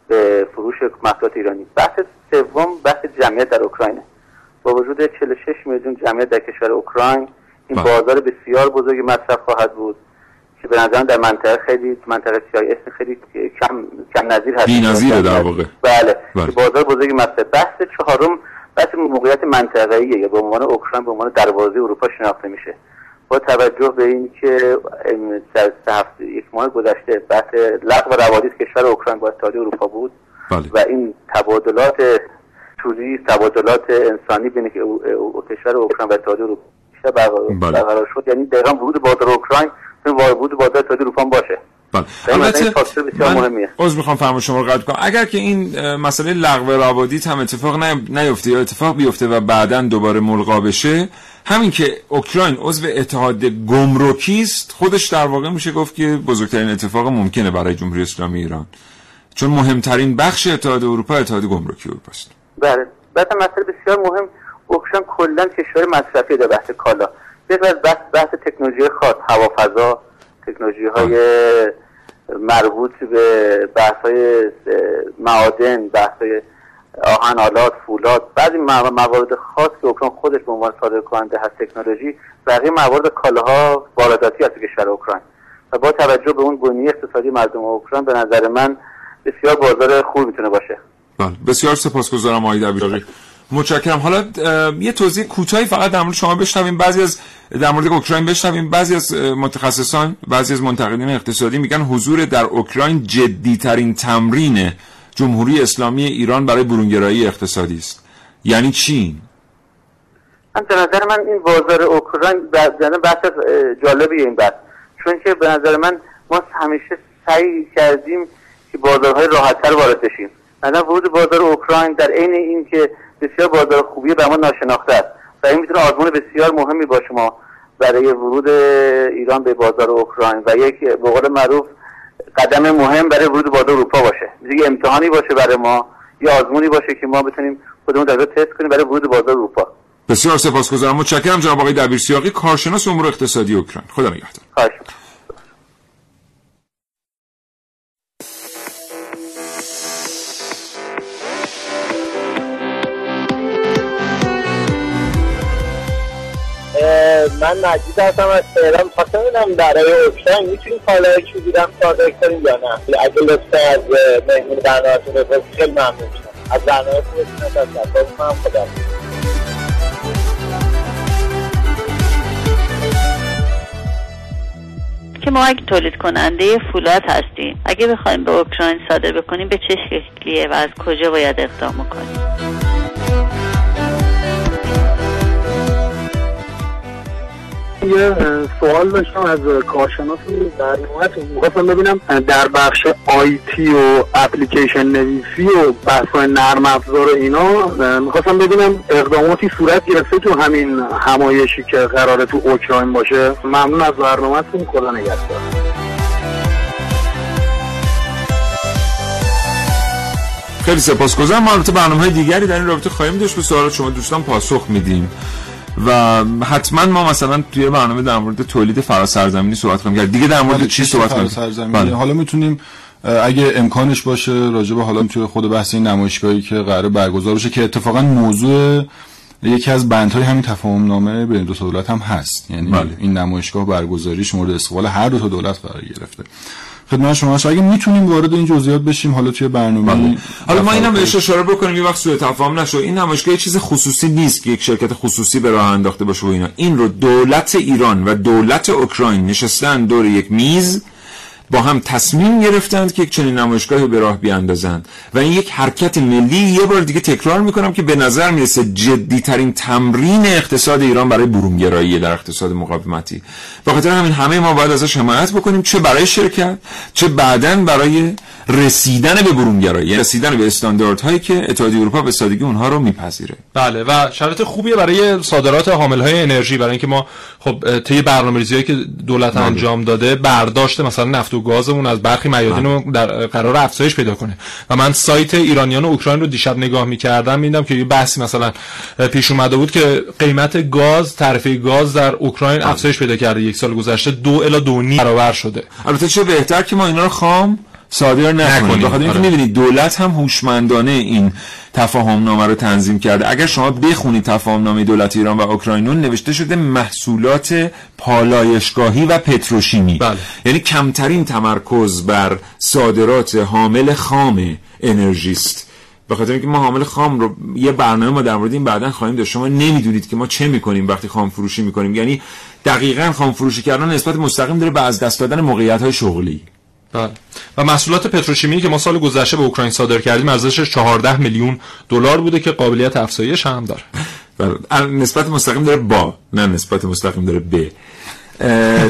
به 0.08 0.48
فروش 0.56 0.76
محصولات 1.04 1.38
ایرانی. 1.38 1.66
بحث 1.76 2.00
سوم 2.32 2.68
بحث 2.84 3.06
جمعیت 3.22 3.50
در 3.50 3.64
اوکراینه. 3.64 4.02
با 4.64 4.74
وجود 4.74 5.02
46 5.20 5.56
میلیون 5.66 5.96
جمعیت 6.06 6.30
در 6.30 6.40
کشور 6.40 6.72
اوکراین 6.72 7.28
این 7.68 7.84
بازار 7.84 8.20
بسیار 8.20 8.70
بزرگی 8.70 9.02
مصرف 9.02 9.40
خواهد 9.46 9.74
بود 9.74 9.96
که 10.62 10.68
به 10.68 10.78
نظرم 10.78 11.04
در 11.04 11.18
منطقه 11.18 11.58
خیلی 11.66 11.98
منطقه 12.08 12.42
اسم 12.54 12.92
خیلی 12.98 13.18
کم 13.62 13.88
کم 14.16 14.28
نظیر 14.28 14.56
هست. 14.56 14.66
بی‌نظیره 14.66 15.22
در 15.22 15.42
واقع. 15.42 15.64
بله. 15.82 16.18
بله. 16.36 16.52
بازار 16.52 16.84
بزرگی 16.84 17.14
مصرف. 17.14 17.46
بحث 17.54 17.82
چهارم 17.98 18.40
بحث 18.76 18.96
موقعیت 18.96 19.44
منطقه‌ایه. 19.44 20.18
یا 20.18 20.28
به 20.28 20.40
عنوان 20.40 20.62
اوکراین 20.62 21.06
به 21.06 21.12
عنوان 21.12 21.32
دروازه 21.36 21.76
اروپا 21.76 22.08
شناخته 22.18 22.48
میشه. 22.48 22.76
با 23.28 23.40
توجه 23.40 23.90
به 23.90 24.04
اینکه 24.04 24.78
ام، 25.06 25.42
در 25.54 25.72
سه 25.86 25.94
هفته 25.94 26.26
یک 26.26 26.46
ماه 26.54 26.70
گذشته 26.70 27.20
بحث 27.30 27.54
لغو 27.84 28.14
روابط 28.14 28.58
کشور 28.58 28.86
اوکراین 28.86 29.20
با 29.20 29.28
اتحادیه 29.28 29.62
اروپا 29.62 29.88
بود 29.88 30.12
بله. 30.52 30.70
و 30.74 30.78
این 30.78 31.14
تبادلات 31.36 32.22
توریست 32.78 33.24
تبادلات 33.24 33.90
انسانی 33.90 34.50
بین 34.50 34.70
که 34.70 34.80
کشور 35.50 35.78
اوکراین 35.78 36.10
و 36.10 36.14
اتحادیه 36.14 36.46
اروپا 36.46 36.62
بیشتر 36.94 37.12
برقرار 37.12 37.48
بله. 37.48 37.72
برقرار 37.72 38.10
شد 38.14 38.24
یعنی 38.28 38.46
دقیقا 38.46 38.76
ورود 38.76 39.02
بازار 39.02 39.30
اوکراین 39.30 39.72
ورود 40.06 40.52
بازار 40.52 40.78
اتحادیه 40.78 41.02
اروپا 41.02 41.24
باشه 41.24 41.58
بله. 42.02 42.36
البته 42.36 42.74
من 43.20 43.34
مهمیه. 43.34 43.70
عذر 43.80 43.98
می‌خوام 43.98 44.18
فرما 44.18 44.40
شما 44.40 44.62
رو 44.62 44.68
قطع 44.68 44.84
کنم. 44.84 44.96
اگر 45.00 45.26
که 45.26 45.38
این 45.38 45.80
مسئله 45.96 46.34
لغو 46.34 46.72
روابط 46.72 47.28
هم 47.28 47.40
اتفاق 47.40 47.84
نی- 47.84 48.06
نیفته 48.10 48.52
یا 48.52 48.60
اتفاق 48.60 48.96
بیفته 48.96 49.28
و 49.28 49.40
بعدا 49.40 49.82
دوباره 49.82 50.20
ملغا 50.20 50.60
بشه 50.60 51.10
همین 51.46 51.72
که 51.72 51.98
اوکراین 52.10 52.58
عضو 52.60 52.88
اتحاد 52.96 53.46
گمرکی 53.46 54.42
است 54.42 54.72
خودش 54.72 55.08
در 55.08 55.26
واقع 55.28 55.50
میشه 55.50 55.72
گفت 55.72 55.96
که 55.96 56.20
بزرگترین 56.28 56.70
اتفاق 56.70 57.08
ممکنه 57.08 57.52
برای 57.52 57.76
جمهوری 57.76 58.02
اسلامی 58.02 58.40
ایران. 58.40 58.66
چون 59.36 59.50
مهمترین 59.50 60.16
بخش 60.16 60.48
اتحاد 60.48 60.84
اروپا 60.84 61.16
اتحاد 61.16 61.46
گمرکی 61.46 61.90
اروپا 61.90 62.10
است. 62.12 62.32
بله. 62.58 62.86
بعد 63.14 63.28
هم 63.32 63.38
مسئله 63.38 63.64
بسیار 63.64 64.00
مهم. 64.00 64.28
اوکراین 64.68 65.06
کلا 65.18 65.46
کشور 65.46 65.86
مصرفی 65.86 66.38
در 66.38 66.48
بحث 66.48 66.72
کالا. 66.72 67.08
بحث 67.84 67.98
بحث 68.14 68.28
تکنولوژی 68.46 68.90
خاص 69.02 69.16
هوافضا 69.30 70.02
تکنولوژی 70.48 70.86
های 70.96 71.12
مربوط 72.40 72.92
به 73.12 73.58
بحث 73.76 73.96
های 74.04 74.52
معادن 75.20 75.88
بحث 75.88 76.22
های 76.22 76.42
آهن 77.04 77.40
آلات 77.40 77.74
فولاد 77.86 78.24
بعضی 78.36 78.58
مو- 78.58 78.92
موارد 78.92 79.36
خاص 79.56 79.70
که 79.82 79.88
اوکراین 79.88 80.14
خودش 80.22 80.42
به 80.46 80.52
عنوان 80.52 80.74
صادر 80.82 81.02
کننده 81.02 81.40
هست 81.40 81.52
تکنولوژی 81.60 82.16
بقیه 82.48 82.72
موارد 82.72 83.08
کالاها 83.08 83.86
وارداتی 83.98 84.38
به 84.38 84.68
کشور 84.68 84.90
اوکراین. 84.90 85.22
و 85.74 85.78
با 85.78 85.92
توجه 85.92 86.34
به 86.34 86.42
اون 86.42 86.58
بنیه 86.58 86.90
اقتصادی 86.90 87.30
مردم 87.30 87.60
اوکراین 87.60 88.06
به 88.06 88.14
نظر 88.14 88.48
من 88.48 88.78
بسیار 89.26 89.56
بازار 89.56 90.02
خوب 90.04 90.28
می‌تونه 90.28 90.50
باشه. 90.50 90.78
بله 91.20 91.32
بسیار 91.48 91.76
سپاسگزارم 91.76 92.46
آقای 92.46 92.60
دبیراقی 92.60 93.06
متشکرم. 93.52 94.00
حالا 94.00 94.24
یه 94.80 94.92
توضیح 94.92 95.24
کوتاهی 95.24 95.66
فقط 95.66 95.92
در 95.92 96.02
مورد 96.02 96.16
شما 96.16 96.36
بشنویم. 96.36 96.78
بعضی 96.78 97.02
از 97.02 97.20
در 97.62 97.72
مورد 97.72 97.88
اوکراین 97.88 98.26
بشنویم. 98.26 98.70
بعضی 98.70 98.96
از 98.96 99.14
متخصصان 99.14 100.16
بعضی 100.28 100.54
از 100.54 100.62
منتقدین 100.62 101.10
اقتصادی 101.10 101.58
میگن 101.58 101.82
حضور 101.82 102.26
در 102.26 102.44
اوکراین 102.44 103.04
جدی 103.04 103.58
ترین 103.58 103.94
تمرین 103.94 104.72
جمهوری 105.16 105.62
اسلامی 105.62 106.04
ایران 106.04 106.46
برای 106.46 106.64
برونگرایی 106.64 107.28
اقتصادی 107.28 107.78
است. 107.78 108.06
یعنی 108.44 108.72
چی؟ 108.72 109.16
به 110.54 110.76
نظر 110.76 111.06
من 111.10 111.20
این 111.28 111.40
بازار 111.40 111.82
اوکراین 111.82 112.38
یعنی 112.82 112.98
بحث 112.98 113.18
جالبیه 113.84 114.26
این 114.26 114.36
بحث. 114.36 114.54
چون 115.04 115.14
که 115.24 115.34
به 115.34 115.48
نظر 115.48 115.78
من 115.78 116.00
ما 116.32 116.42
همیشه 116.54 116.98
سعی 117.28 117.68
کردیم 117.76 118.26
که 118.72 118.78
بازارهای 118.78 119.28
راحتتر 119.28 119.74
وارد 119.74 120.02
بشیم. 120.02 120.30
مثلا 120.64 120.84
ورود 120.84 121.12
بازار 121.12 121.42
اوکراین 121.42 121.94
در 121.94 122.12
عین 122.12 122.32
اینکه 122.32 122.90
بسیار 123.22 123.50
بازار 123.50 123.84
خوبیه 123.94 124.16
به 124.16 124.26
ما 124.26 124.36
ناشناخته 124.36 124.94
است. 124.94 125.08
و 125.44 125.48
این 125.48 125.62
می‌تونه 125.62 125.80
آزمون 125.80 126.10
بسیار 126.10 126.52
مهمی 126.52 126.86
باشه 126.86 127.08
ما 127.12 127.38
برای 127.80 128.08
ورود 128.08 128.50
ایران 128.50 129.44
به 129.44 129.54
بازار 129.54 129.90
اوکراین 129.90 130.44
و 130.46 130.58
یک 130.58 130.80
به 130.80 131.10
قول 131.10 131.32
معروف 131.32 131.66
قدم 132.38 132.72
مهم 132.72 133.10
برای 133.10 133.26
ورود 133.26 133.52
بازار 133.52 133.72
اروپا 133.72 134.02
باشه. 134.02 134.30
یه 134.60 134.68
امتحانی 134.68 135.10
باشه 135.10 135.34
برای 135.38 135.58
ما 135.58 135.88
یا 136.22 136.32
آزمونی 136.32 136.70
باشه 136.70 136.96
که 137.02 137.08
ما 137.08 137.24
بتونیم 137.24 137.60
خودمون 137.86 138.06
در 138.06 138.26
تست 138.26 138.54
کنیم 138.58 138.70
برای 138.70 138.84
ورود 138.84 139.04
بازار 139.04 139.30
اروپا. 139.30 139.68
بسیار 140.10 140.38
سپاسگزارم. 140.38 140.96
متشکرم 140.96 141.40
جناب 141.40 141.60
آقای 141.60 141.74
دبیر 141.74 141.98
سیاقی 141.98 142.30
کارشناس 142.30 142.88
امور 142.88 143.08
اقتصادی 143.08 143.56
اوکراین. 143.56 143.88
خدا 143.96 144.10
نگهدار. 144.10 144.70
من 157.42 157.58
مجید 157.58 158.00
هستم 158.00 158.28
از 158.28 158.44
تهران. 158.56 158.90
خواستم 158.96 159.20
ببینم 159.20 159.56
برای 159.56 159.94
اوکراین 160.06 160.50
می‌تونیم 160.50 160.80
کالای 160.86 161.22
چوبی 161.34 161.52
هم 161.60 161.70
صادر 161.82 162.10
کنیم 162.10 162.42
یا 162.46 162.56
نه؟ 162.56 163.00
اگه 163.00 163.22
لطفا 163.22 163.58
از 163.58 163.80
مهمون 164.28 164.60
برنامهتون 164.64 165.14
بپرسید 165.14 165.56
خیلی 165.58 165.72
ممنون 165.72 166.10
میشم. 166.14 166.30
از 166.52 166.62
برنامه 166.62 167.02
خوبتون 167.02 167.36
تشکر 167.36 167.66
می‌کنم 168.10 168.36
خدا 168.44 168.66
که 175.22 175.32
ما 175.32 175.46
اگه 175.46 175.62
تولید 175.68 175.98
کننده 175.98 176.58
فولاد 176.72 177.02
هستیم 177.06 177.62
اگه 177.66 177.88
بخوایم 177.88 178.24
به 178.24 178.32
اوکراین 178.32 178.80
صادر 178.90 179.12
بکنیم 179.12 179.50
به 179.50 179.58
چه 179.58 179.76
شکلیه 179.90 180.48
و 180.48 180.54
از 180.54 180.70
کجا 180.86 181.12
باید 181.12 181.40
اقدام 181.40 181.90
کنیم 181.90 182.45
یه 187.88 188.16
سوال 188.60 188.90
داشتم 188.90 189.20
از 189.20 189.40
کارشناس 189.68 190.20
برنامهتون 190.60 191.24
می‌خواستم 191.36 191.66
ببینم 191.66 192.00
در 192.28 192.48
بخش 192.48 192.88
آیتی 193.06 193.68
و 193.68 194.04
اپلیکیشن 194.14 194.84
نویسی 194.84 195.44
و 195.44 195.72
بحث 195.86 196.16
نرم 196.16 196.66
افزار 196.66 197.08
و 197.08 197.16
اینا 197.16 197.68
می‌خواستم 198.00 198.38
ببینم 198.38 198.84
اقداماتی 198.90 199.50
صورت 199.58 199.86
گرفته 199.86 200.20
تو 200.20 200.42
همین 200.42 200.80
همایشی 201.00 201.64
که 201.72 201.78
قراره 201.78 202.26
تو 202.26 202.42
اوکراین 202.44 202.94
باشه. 202.94 203.32
ممنون 203.44 203.82
از 203.82 203.94
برنامهتون. 203.94 204.66
خدا 204.72 204.92
نگهدار. 204.92 205.40
خیلی 210.66 210.80
سپاسگزارم. 210.80 211.44
ما 211.44 211.52
البته 211.52 211.72
برنامه 211.72 212.02
های 212.02 212.10
دیگری 212.10 212.48
در 212.48 212.56
این 212.56 212.68
رابطه 212.68 212.90
خواهیم 212.90 213.18
داشت. 213.18 213.36
به 213.36 213.42
سوالات 213.42 213.74
شما 213.74 213.90
دوستان 213.90 214.24
پاسخ 214.24 214.66
میدیم. 214.70 215.12
و 215.86 216.24
حتما 216.44 216.86
ما 216.86 217.10
مثلا 217.10 217.44
توی 217.52 217.70
برنامه 217.70 218.02
در 218.02 218.18
مورد 218.18 218.42
تولید 218.42 218.82
فراسرزمینی 218.82 219.56
صحبت 219.56 219.82
کنیم. 219.82 219.96
کرد 219.96 220.12
دیگه 220.12 220.28
در 220.28 220.42
مورد 220.42 220.68
چی 220.68 220.86
صحبت 220.86 221.14
کنیم؟ 221.14 221.72
بله. 221.72 221.96
حالا 221.96 222.14
می‌تونیم 222.14 222.60
اگه 223.04 223.54
امکانش 223.56 224.02
باشه 224.02 224.32
راجع 224.32 224.76
به 224.76 224.84
حالا 224.84 225.04
توی 225.04 225.26
خود 225.26 225.50
بحث 225.50 225.74
این 225.74 225.88
نمایشگاهی 225.88 226.42
که 226.42 226.56
قرار 226.56 226.90
برگزار 226.90 227.36
بشه 227.36 227.50
که 227.50 227.64
اتفاقا 227.64 228.02
موضوع 228.02 228.86
یکی 229.44 229.72
از 229.72 229.90
بندهای 229.90 230.24
همین 230.24 230.42
تفاهم 230.42 230.88
نامه 230.88 231.26
بین 231.26 231.44
دو 231.44 231.54
دولت 231.54 231.90
هم 231.90 231.98
هست. 231.98 232.52
یعنی 232.52 232.72
بله. 232.72 232.90
این 233.00 233.18
نمایشگاه 233.18 233.66
برگزاریش 233.68 234.36
مورد 234.36 234.52
استقبال 234.52 234.86
هر 234.86 235.10
دو 235.10 235.20
تا 235.20 235.28
دولت 235.28 235.60
قرار 235.64 235.82
گرفته. 235.82 236.24
خدمت 236.92 237.14
شما 237.14 237.36
اگه 237.36 237.62
می‌تونیم 237.62 238.06
وارد 238.06 238.34
این 238.34 238.46
جزئیات 238.46 238.82
بشیم 238.82 239.14
حالا 239.14 239.32
توی 239.32 239.48
برنامه 239.48 239.96
بله. 239.96 240.18
حالا 240.48 240.62
ما 240.62 240.72
اینم 240.72 240.94
بهش 240.94 241.16
اشاره 241.16 241.44
بکنیم 241.44 241.76
یه 241.76 241.84
وقت 241.84 241.96
سوء 241.96 242.16
تفاهم 242.16 242.60
نشه 242.60 242.78
این 242.78 242.98
نمایشگاه 242.98 243.34
یه 243.34 243.38
چیز 243.38 243.58
خصوصی 243.58 244.10
نیست 244.10 244.44
که 244.44 244.52
یک 244.52 244.62
شرکت 244.62 244.94
خصوصی 244.94 245.40
به 245.40 245.52
راه 245.52 245.66
انداخته 245.66 246.06
باشه 246.06 246.26
و 246.26 246.30
اینا. 246.30 246.50
این 246.56 246.78
رو 246.78 246.88
دولت 246.88 247.56
ایران 247.56 248.08
و 248.08 248.16
دولت 248.16 248.70
اوکراین 248.70 249.26
نشستن 249.26 249.86
دور 249.86 250.06
یک 250.06 250.32
میز 250.32 250.84
با 251.52 251.62
هم 251.62 251.80
تصمیم 251.80 252.40
گرفتند 252.40 252.94
که 252.94 253.04
یک 253.04 253.10
چنین 253.10 253.40
نمایشگاهی 253.40 253.88
به 253.88 254.00
راه 254.00 254.18
بیاندازند. 254.18 254.88
و 255.14 255.20
این 255.20 255.32
یک 255.32 255.52
حرکت 255.52 255.98
ملی 255.98 256.38
یه 256.38 256.62
بار 256.62 256.82
دیگه 256.82 257.00
تکرار 257.00 257.42
می‌کنم 257.42 257.74
که 257.74 257.82
به 257.82 257.96
نظر 257.96 258.32
می‌رسه 258.32 258.74
جدی 258.74 259.20
ترین 259.20 259.54
تمرین 259.54 260.26
اقتصاد 260.26 260.82
ایران 260.82 261.10
برای 261.10 261.26
برونگرایی 261.26 262.00
در 262.00 262.12
اقتصاد 262.12 262.52
مقاومتی. 262.52 263.22
به 263.66 263.74
خاطر 263.74 263.90
همین 263.90 264.12
همه 264.12 264.40
ما 264.40 264.54
باید 264.54 264.72
ازش 264.72 264.98
حمایت 264.98 265.32
بکنیم. 265.32 265.62
چه 265.62 265.80
برای 265.80 266.08
شرکت 266.08 266.58
چه 266.94 267.08
بعدا 267.08 267.56
برای 267.56 268.14
رسیدن 268.50 269.16
به 269.16 269.32
برونگرایی 269.32 269.88
یعنی 269.88 270.00
رسیدن 270.00 270.38
به 270.38 270.48
استانداردهایی 270.48 271.20
که 271.20 271.46
اتحادیه 271.50 271.80
اروپا 271.80 272.02
به 272.02 272.12
سادگی 272.12 272.44
اونها 272.44 272.70
رو 272.70 272.80
میپذیره. 272.80 273.36
بله 273.54 273.84
و 273.84 274.12
شرط 274.12 274.42
خوبیه 274.42 274.76
برای 274.76 275.24
صادرات 275.24 275.68
حامل 275.68 276.02
های 276.02 276.22
انرژی 276.22 276.58
برای 276.58 276.72
اینکه 276.72 276.88
ما 276.88 277.08
خب 277.40 277.80
طی 277.80 278.02
برنامه‌ریزی 278.02 278.64
که 278.64 278.74
دولت 279.08 279.34
بله. 279.34 279.44
انجام 279.44 279.84
داده 279.84 280.16
برداشت 280.16 280.80
مثلا 280.80 281.06
نفت 281.06 281.34
و 281.36 281.42
گازمون 281.42 281.86
از 281.86 282.02
برخی 282.02 282.30
میادین. 282.30 282.92
در 282.92 283.28
قرار 283.28 283.58
افزایش 283.58 283.96
پیدا 283.96 284.16
کنه 284.16 284.38
و 284.70 284.76
من 284.76 284.94
سایت 284.94 285.34
ایرانیان 285.34 285.86
و 285.86 285.88
اوکراین 285.88 286.20
رو 286.20 286.28
دیشب 286.28 286.58
نگاه 286.58 286.86
می‌کردم 286.86 287.40
میدم 287.40 287.64
که 287.64 287.76
یه 287.76 287.84
بحثی 287.84 288.22
مثلا 288.22 288.52
پیش 289.12 289.32
اومده 289.32 289.56
بود 289.58 289.72
که 289.72 290.04
قیمت 290.20 290.70
گاز 290.70 291.16
تعرفه 291.16 291.56
گاز 291.56 291.94
در 291.94 292.16
اوکراین. 292.16 292.62
افزایش 292.64 293.00
پیدا 293.00 293.16
کرده 293.16 293.42
یک 293.42 293.56
سال 293.56 293.74
گذشته 293.74 294.12
دو 294.12 294.32
الی 294.32 294.60
دو 294.60 294.84
برابر 294.98 295.32
شده 295.32 295.64
البته 295.86 296.08
چه 296.08 296.24
بهتر 296.24 296.62
که 296.62 296.76
ما 296.76 296.88
اینا 296.88 297.04
رو 297.04 297.10
خام 297.10 297.60
صادر 297.90 298.32
نکنیم 298.32 298.78
بخاطر 298.78 299.04
اینکه 299.04 299.20
آره. 299.20 299.30
می‌بینید 299.30 299.54
دولت 299.54 300.02
هم 300.02 300.12
هوشمندانه 300.12 300.92
این 300.92 301.32
تفاهم 301.74 302.24
نامه 302.24 302.46
رو 302.46 302.56
تنظیم 302.56 303.00
کرده. 303.00 303.30
اگر 303.30 303.46
شما 303.46 303.72
بخونید 303.72 304.24
تفاهم 304.24 304.64
نامه 304.64 304.84
دولت 304.84 305.18
ایران 305.18 305.38
و 305.38 305.42
اوکراینون 305.42 306.02
نوشته 306.02 306.34
شده 306.34 306.56
محصولات 306.56 307.72
پالایشگاهی 307.98 309.06
و 309.06 309.18
پتروشیمی. 309.18 309.98
بله. 309.98 310.18
یعنی 310.46 310.60
کمترین 310.60 311.26
تمرکز 311.26 312.06
بر 312.06 312.40
صادرات 312.60 313.36
حامل 313.36 313.94
خام 313.94 314.58
انرژیست. 314.82 315.68
به 316.08 316.16
خاطر 316.16 316.32
اینکه 316.32 316.48
ما 316.48 316.58
حامل 316.60 316.84
خام 316.84 317.20
رو 317.20 317.36
یه 317.56 317.72
برنامه 317.72 318.12
ما 318.12 318.22
در 318.22 318.36
مورد 318.36 318.54
این 318.54 318.64
بعدا 318.64 318.92
خواهیم 318.92 319.16
داشت. 319.16 319.32
شما 319.32 319.48
نمی‌دونید 319.48 320.10
که 320.10 320.16
ما 320.16 320.28
چه 320.28 320.48
می‌کنیم 320.48 320.88
وقتی 320.88 321.08
خام 321.08 321.30
فروشی 321.30 321.62
می‌کنیم. 321.62 321.96
یعنی 321.96 322.22
دقیقا 322.66 323.12
خام 323.12 323.32
فروشی 323.32 323.62
کردن 323.62 323.90
نسبت 323.90 324.16
مستقیم 324.16 324.60
داره 324.60 324.72
به 324.72 324.82
از 324.82 325.00
دست 325.00 325.20
دادن 325.20 325.42
موقعیت 325.42 325.82
های 325.82 325.94
شغلی. 325.94 326.42
بله. 326.96 327.12
و 327.58 327.64
محصولات 327.64 328.08
پتروشیمی 328.08 328.62
که 328.62 328.70
ما 328.70 328.78
سال 328.78 329.00
گذشته 329.00 329.38
به 329.38 329.44
اوکراین 329.44 329.72
صادر 329.72 329.98
کردیم 329.98 330.30
ارزشش 330.30 330.70
14 330.70 331.18
میلیون 331.18 331.60
دلار 331.90 332.22
بوده 332.22 332.40
که 332.40 332.52
قابلیت 332.52 332.98
افزایش 332.98 333.46
هم 333.46 333.66
داره. 333.66 333.82
بله. 334.38 334.86
نسبت 334.86 335.30
مستقیم 335.30 335.64
داره 335.64 335.78
با 335.78 336.18
نه 336.34 336.48
نسبت 336.48 336.86
مستقیم 336.86 337.26
داره 337.26 337.40
به. 337.40 337.72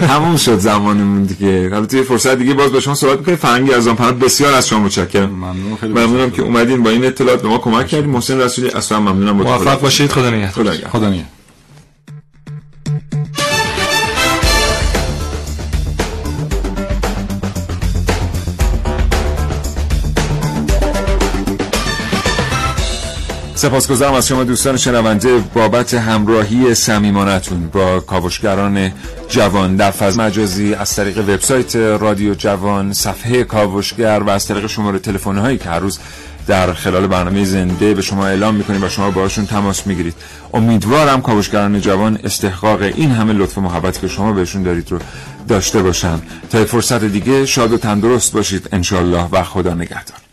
تموم 0.07 0.37
شد 0.37 0.59
زمانمون 0.59 1.23
دیگه. 1.23 1.69
حالا 1.69 1.85
توی 1.85 2.03
فرصت 2.03 2.35
دیگه 2.37 2.53
باز 2.53 2.71
با 2.71 2.79
شما 2.79 2.95
صحبت 2.95 3.19
می‌کنیم. 3.19 3.37
فرنگی 3.37 3.73
از 3.73 3.87
آن 3.87 4.19
بسیار 4.19 4.53
از 4.53 4.67
شما 4.67 4.79
متشکرم. 4.79 5.29
ممنون. 5.29 5.75
خیلی 5.75 5.93
ممنونم 5.93 6.31
که 6.31 6.41
اومدین 6.41 6.83
با 6.83 6.89
این 6.89 7.05
اطلاعات 7.05 7.41
به 7.41 7.47
ما 7.47 7.57
کمک 7.57 7.87
کردید 7.87 8.09
محسن 8.09 8.41
رسولی 8.41 8.69
اصلا 8.69 8.99
ممنونم. 8.99 9.35
موفق 9.35 9.81
باشید. 9.81 10.11
خدا 10.11 10.29
نگهدار. 10.29 10.73
خدا 10.89 11.09
نگهدار. 11.09 11.34
سپاسگزارم 23.65 24.13
از 24.13 24.27
شما 24.27 24.43
دوستان 24.43 24.77
شنونده 24.77 25.37
بابت 25.37 25.93
همراهی 25.93 26.75
صمیمانتون 26.75 27.67
با 27.67 27.99
کاوشگران 27.99 28.91
جوان 29.29 29.75
در 29.75 29.91
فضا. 29.91 30.23
مجازی 30.23 30.73
از 30.73 30.95
طریق 30.95 31.17
وبسایت 31.17 31.75
رادیو 31.75 32.33
جوان 32.33 32.93
صفحه 32.93 33.43
کاوشگر 33.43 34.23
و 34.25 34.29
از 34.29 34.47
طریق 34.47 34.67
شماره 34.67 34.99
تلفن 34.99 35.37
هایی 35.37 35.57
که 35.57 35.69
هر 35.69 35.79
روز 35.79 35.99
در 36.47 36.73
خلال 36.73 37.07
برنامه 37.07 37.45
زنده 37.45 37.93
به 37.93 38.01
شما 38.01 38.27
اعلام 38.27 38.55
می‌کنیم 38.55 38.83
و 38.83 38.89
شما 38.89 39.11
باشون 39.11 39.45
تماس 39.45 39.87
می‌گیرید. 39.87 40.15
امیدوارم 40.53 41.21
کاوشگران 41.21 41.81
جوان 41.81 42.19
استحقاق 42.23 42.81
این 42.81 43.11
همه 43.11 43.33
لطف 43.33 43.57
و 43.57 43.61
محبتی 43.61 44.01
که 44.01 44.07
شما 44.07 44.33
بهشون 44.33 44.63
دارید 44.63 44.91
رو 44.91 44.99
داشته 45.47 45.81
باشن. 45.81 46.19
تا 46.49 46.65
فرصت 46.65 47.03
دیگه 47.03 47.45
شاد 47.45 47.73
و 47.73 47.77
تندرست 47.77 48.33
باشید. 48.33 48.69
انشالله 48.71 49.29
و 49.31 49.43
خدا 49.43 49.73
نگهدار. 49.73 50.24